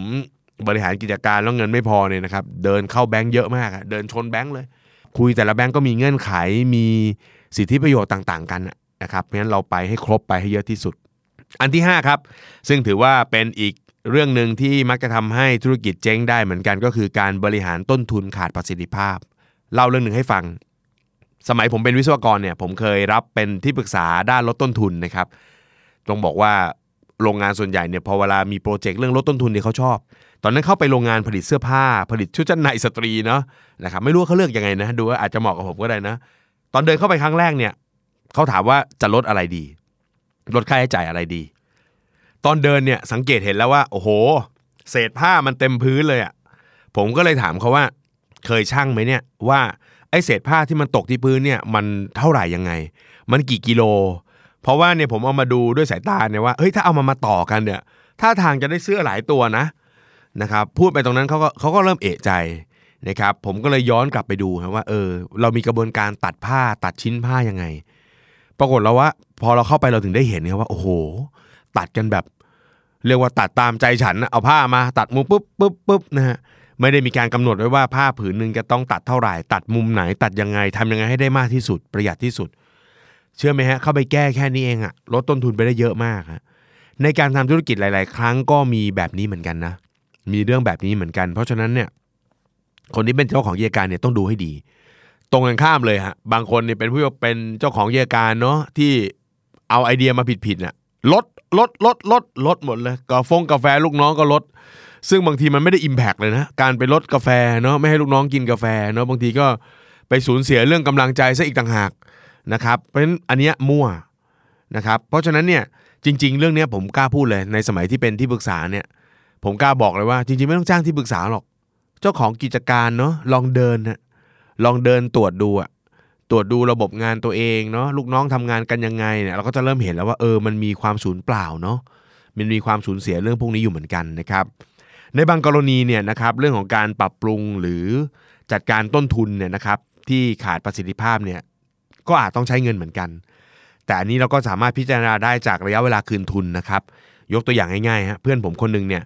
[0.68, 4.66] บริหารกิจการแล้วเงินไม่พอเนี่ยนะครับ เดินเข้าแบงค์เยอะมากเดินชนแบงค์เลย
[5.18, 6.32] คุยแต่ละแบงค์ก็มีเงื่อนไข
[6.76, 6.86] มี
[7.58, 8.62] สิทธิประโยชน์ต่าง ๆ กัน
[9.04, 10.96] นะครับเพราะฉะนั้นเราไปให้ครบไปให้เยอะที่สุด
[11.62, 12.20] อันที่ 5 ครับ
[12.68, 13.74] ซึ่งถือว่าเป็นอีก
[14.12, 19.18] เรื่องหนึ่งที่มักจะทำให้ธุรกิจเจ๊งได้เหมือนกันก็คือการบริหารต้นทุนขาดประสิทธิภาพ
[19.74, 20.44] เล่าเรื่องหนึ่งให้ฟัง
[21.48, 25.28] สมัยผมเป็นวิศวกรเนี่ยผมเคยรับเป็นที่ปรึกษาด้านลดต้นทุนนะครับ
[26.10, 26.54] ต้องบอกว่า
[27.24, 29.98] โรงงานส่วนใหญ่เนี่ยพอเวลามีโปรเจกต์เรื่องลดต้นทุนเนี่ยเขาชอบ
[30.44, 33.42] ตอนนั้นเข้าไปโรงงานผลิตเสื้อผ้า ผลิตชุดชั้นในสตรีเนาะ
[33.84, 36.16] นะครับไม่รู้เขาเลือกยังไงนะดูว่าอาจจะเหมาะกับผมก็ได้นะ
[36.74, 37.74] ตอนเดินเข้าไปครั้งแรกเนี่ย
[38.34, 39.64] เขาถามว่าจะลดอะไรดี
[40.56, 41.42] ลดค่าใช้จ่ายอะไรดี
[42.46, 44.10] ตอนเดินเนี่ยสังเกตเห็นแล้วว่า โอ้โห
[44.90, 46.34] เศษผ้ามันเต็มพื้นเลยอะ่ะ
[46.96, 47.86] ผมก็เลยถามเขาว่า
[48.46, 49.62] เคยช่างไหมเนี่ยว่า
[50.12, 51.86] ไอ้เศษผ้าที่มันตกที่พื้นเนี่ยมัน
[52.18, 52.72] เท่าไหร่ยังไง
[53.32, 53.84] มันกี่กิโล
[54.62, 57.82] เพราะว่าเนี่ยผมเอามาดูด้วยสายตาเนี่ยว่าเฮ้ยถ้าเอามามาต่อกันเนี่ย
[58.22, 59.66] ท่าทางจะได้เสื้อหลายตัวนะ
[60.42, 62.32] นะครับพูดไปตรงนั้นเขาก็เขาก็เริ่มเอะใจ
[63.08, 65.08] นะครับผมก็เลยย้อนกลับไปดูครับว่าเออ
[65.42, 67.66] เรามีกระบวนการตัดผ้าตัดชิ้นผ้ายังไง
[68.60, 69.10] ปรากฏแล้วว่า
[69.42, 70.88] พอเราเข้าไปเราถึงได้เห็นครับว่าโอ้โห
[71.78, 72.26] ตัดกันแบบ
[73.08, 76.38] เรียกว่าตัดตามใจฉันเอาผ้ามาตัดมุมปุ๊บปุ๊บปุ๊บนะฮะ
[76.82, 82.50] ไม่ได้มีการกำหนดไว้ว่าผ้าผืนหนึ่งจะต้องตัดเท่าไหร่ ตัดมุมไหน ตัดยังไงทำยังไงให้ได้มากที่สุด ประหยัดที่สุด
[83.38, 86.42] เชื่อไหมฮะ เข้าไปแก้แค่นี้เองอะลดต้นทุนไปได้เยอะมากฮะ
[87.04, 89.74] ในการทำธุรกิจหลาย ๆ ครั้งก็มีแบบนี้เหมือนกันนะ
[90.34, 91.90] มีเรื่องแบบนี้เหมือนกัน เพราะฉะนั้นเนี่ย
[92.96, 94.52] คนที่เป็นเจ้าของกิจการเนี่ยต้องดูให้ดี
[95.32, 98.92] ตรงกันข้ามเลยฮะบางคนเนี่ยเป็นผู้เป็นเจ้าของกิจการเนาะที่
[99.70, 100.74] เอาไอเดียมาผิดๆน่ะ
[101.12, 101.26] ลด
[101.58, 104.44] ลดลดลดลดหมดเลยกาฟงกาแฟลูกน้องก็ลด
[105.10, 107.30] ซึ่งบางทีมันไม่ได้อิมแพกเลยนะ การไปลดกาแฟ
[107.64, 109.48] เนาะไม่ให้ลูกน้องกินกาแฟเนาะบางทีก็
[110.10, 111.92] ไปสูญเสียเรื่องกำลังใจซะอีกต่างหาก
[112.54, 113.86] นะครับ เพราะฉะนั้นอันเนี้ยมั่ว
[114.76, 115.64] นะครับ เพราะฉะนั้นเนี่ย
[116.06, 118.86] จริง ๆ เรื่องเนี้ยผมกล้าพูดเลยในสมัยที่เป็นที่ปรึกษาเนี่ย
[119.44, 121.44] ผมกล้าบอกเลยว่า จริง ๆ ไม่ต้องจ้างที่ปรึกษาหรอก
[122.02, 124.00] เจ้าของกิจการเนาะลองเดินนะ
[124.66, 125.70] ลองเดินตรวจดูอะ
[126.32, 131.78] ตรวจดูระบบงานตัวเองเนาะลูกน้องทำงานกันยังไงเนี่ยเราก็จะเริ่มเห็นแล้วว่าเออมันมีความสูญเปล่าเนาะ
[132.38, 134.46] มันมีความสูญเสียเรื่องพวกนี้อยู่เหมือนกันนะครับ
[135.16, 137.86] ในบางกรณีเนี่ยนะครับเรื่องของการปรับปรุงหรือ
[138.52, 141.40] จัดการต้นทุนเนี่ยนะครับที่ขาดประสิทธิภาพเนี่ย
[142.08, 143.10] ก็อาจต้องใช้เงินเหมือนกัน
[143.86, 146.82] แต่อันนี้เราก็สามารถพิจารณาได้จากระยะเวลาคืนทุนนะครับ
[147.34, 149.04] ยกตัวอย่างง่ายๆฮะเพื่อนผมคนหนึงเนี่ย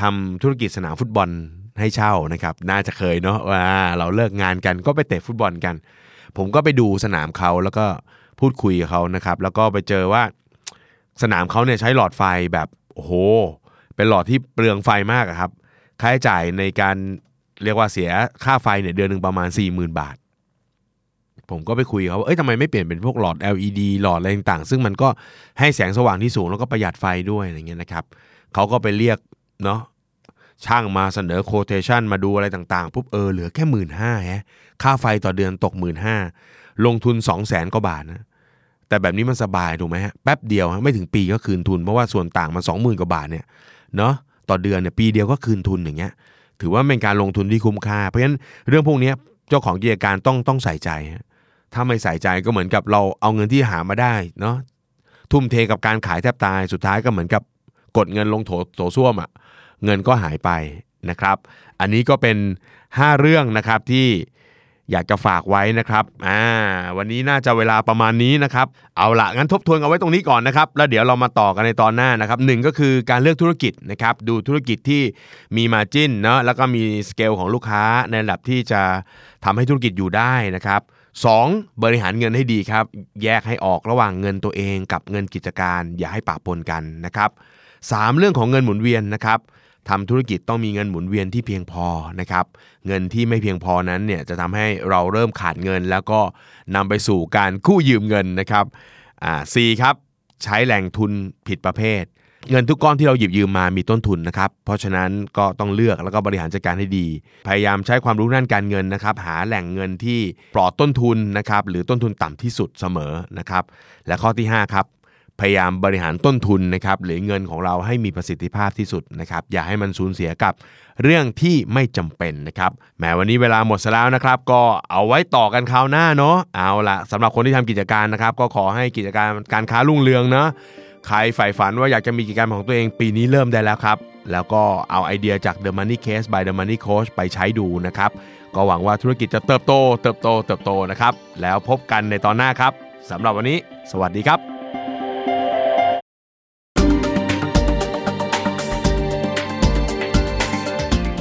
[0.00, 1.28] ทำธุรกิจสนามฟุตบอล
[1.80, 3.64] ให้เช่านะครับน่าจะเคยเนาะว่า
[3.98, 5.74] เราเลิกงานกันก็ไปเตะฟุตบอลกัน
[6.36, 7.86] ผมก็ไปดูสนามเขาแล้วก็
[8.40, 10.22] พูดคุยกับเขานะครับ แล้วก็ไปเจอว่า
[11.22, 13.12] สนามเขาเนี่ยใช้หลอดไฟแบบโอ้โห
[13.96, 15.50] เป็นหลอดที่เปลืองไฟมากครับ
[16.00, 16.96] ค่าใช้จ่ายในการ
[17.64, 18.10] เรียกว่าเสีย
[18.44, 20.16] ค่าไฟเนี่ยเดือนหนึ่งประมาณ 40,000 บาท
[21.50, 25.08] ผมก็ไปคุยเขาว่าเอ้ยทำไมไม่เปลี่ยนเป็นพวกหลอด LED หลอดอะไรต่างๆ ซึ่งมันก็
[25.58, 28.04] ให้แสงสว่างที่สูงแล้วก็ประหยัดไฟด้วยอะไรเงี้ยนะครับ
[28.54, 29.18] เขาก็ไปเรียก
[29.64, 29.80] เนาะ
[30.64, 34.44] ช่างมาเสนอโคเทชันมาดูอะไรต่างๆปุ๊บเออเหลือแค่หมื่นห้าฮะ
[34.82, 36.16] ค่าไฟต่อเดือนตกหมื่นห้า
[36.86, 38.24] ลงทุน 2 0 0แสนกว่าบาทนะ
[38.88, 43.44] แต่แบบนี้มันสบายถูกไหมฮะแป๊บเดียวฮะไม่ถึงปีก็คืนทุนเพราะว่าส่วนต่างมัน20,000กว่าบาทเนี่ย
[43.96, 44.14] เนาะ
[44.48, 46.12] ต่อเดือนเนี่ยปีเดียวก็คืนทุนอย่างเงี้ย
[46.60, 48.36] ถือว่าเป็นการลงทุนที่คุ้มค่า เพราะฉะนั้น
[48.68, 49.12] เรื่องพวกนี้
[49.48, 50.90] เจ้าของกิจการต้องต้องใส่ใจ
[51.74, 54.56] ถ้าไม่ใส่ใจก็เหมือนกับเราเอาเงินที่หามาได้เนาะ
[55.32, 57.42] ทุ่มเทกับการขายแทบตายสุดท้ายก็เหมือนกับ
[57.96, 59.30] กดเงินลงโถโถส้วมอะ่ะ
[59.84, 60.50] เงินก็หายไป
[61.10, 61.36] นะครับ
[61.80, 62.36] อันนี้ก็เป็น
[62.78, 64.06] 5 เรื่องนะครับที่
[64.92, 66.40] อยากจะฝากไว้นะครับอ่า
[66.96, 75.02] วันนี้น่าจะเวลาประมาณนี้นะครับเอาละงั้นทบทวนเอาไว้ตรงนี้ก่อนนะครับแล้วเดี๋ยวเรามาต่อกันในตอนหน้านะครับหนึ่งก็คือการเลือกธุรกิจนะครับดูธุรกิจที่
[75.56, 78.82] มีมาจิ้นเนาะแล้วก็มีสเกลของลูกค้าในระดับที่จะ
[79.44, 80.80] ทำให้ธุรกิจอยู่ได้นะครับ
[81.24, 81.46] สอง
[81.82, 82.84] บริหารเงินให้ดีครับ
[83.22, 87.30] แยกให้ออกระหว่างเงินตัวเองกับเงินกิจการ อย่าให้ปะปนกันนะครับ
[87.92, 89.38] สามเรื่องของเงินหมุนเวียนนะครับ
[89.88, 91.86] ทำธุรกิจต้องมีเงินหมุนเวียนที่เพียงพอ
[92.20, 92.44] นะครับ
[92.86, 96.20] เงินที่ไม่เพียงพอนั้นเนี่ยจะทำให้เราเริ่มขาดเงิน แล้วก็
[96.74, 98.64] นำไปสู่การกู้ยืมเงินนะครับ
[99.24, 99.94] อ่าสี่ครับ
[100.44, 101.12] ใช้แหล่งทุน
[101.46, 102.04] ผิดประเภท
[102.50, 107.06] เงินทุกก้อนที่เราหยิบยืมมามีต้นทุนนะครับ เพราะฉะนั้นก็ต้องเลือกแล้วก็บริหารจัดการให้ดี
[107.46, 110.20] พยายามใช้ความรู้ด้านการเงินนะครับ หาแหล่งเงินที่
[110.54, 113.64] ปลอดต้นทุนนะครับหรือต้นทุนต่ำที่สุดเสมอนะครับ
[114.06, 114.86] และข้อที่ห้าครับ
[115.40, 120.54] พยายามบริหารต้นทุนนะครับหรือเงินของเราให้มีประสิทธิภาพที่สุดนะครับอย่าให้มันสูญเสียกับ
[121.02, 130.48] เรื่องที่ไม่จำเป็นนะครับแหมวันนี้เวลาหมดซะแล้วนะครับ ก็เอาไว้ต่อกันคราวหน้าเนาะเอาละสำหรับคนที่ทำกิจการนะครับ ก็ขอให้กิจการการค้ารุ่งเรืองเนาะ
[131.06, 133.98] ใครใฝ่ฝันว่าอยากจะมีกิจการของตัวเองปีนี้เริ่มได้แล้วครับ
[134.32, 138.10] แล้วก็เอาไอเดียจาก The Money Case by The Money Coach ไปใช้ดูนะครับ
[138.54, 139.72] ก็หวังว่าธุรกิจจะเติบโต
[140.02, 142.72] เติบโต เติบโตนะครับ แล้วพบกันในตอนหน้าครับ
[143.10, 143.58] สำหรับวันนี้
[143.90, 144.55] สวัสดีครับ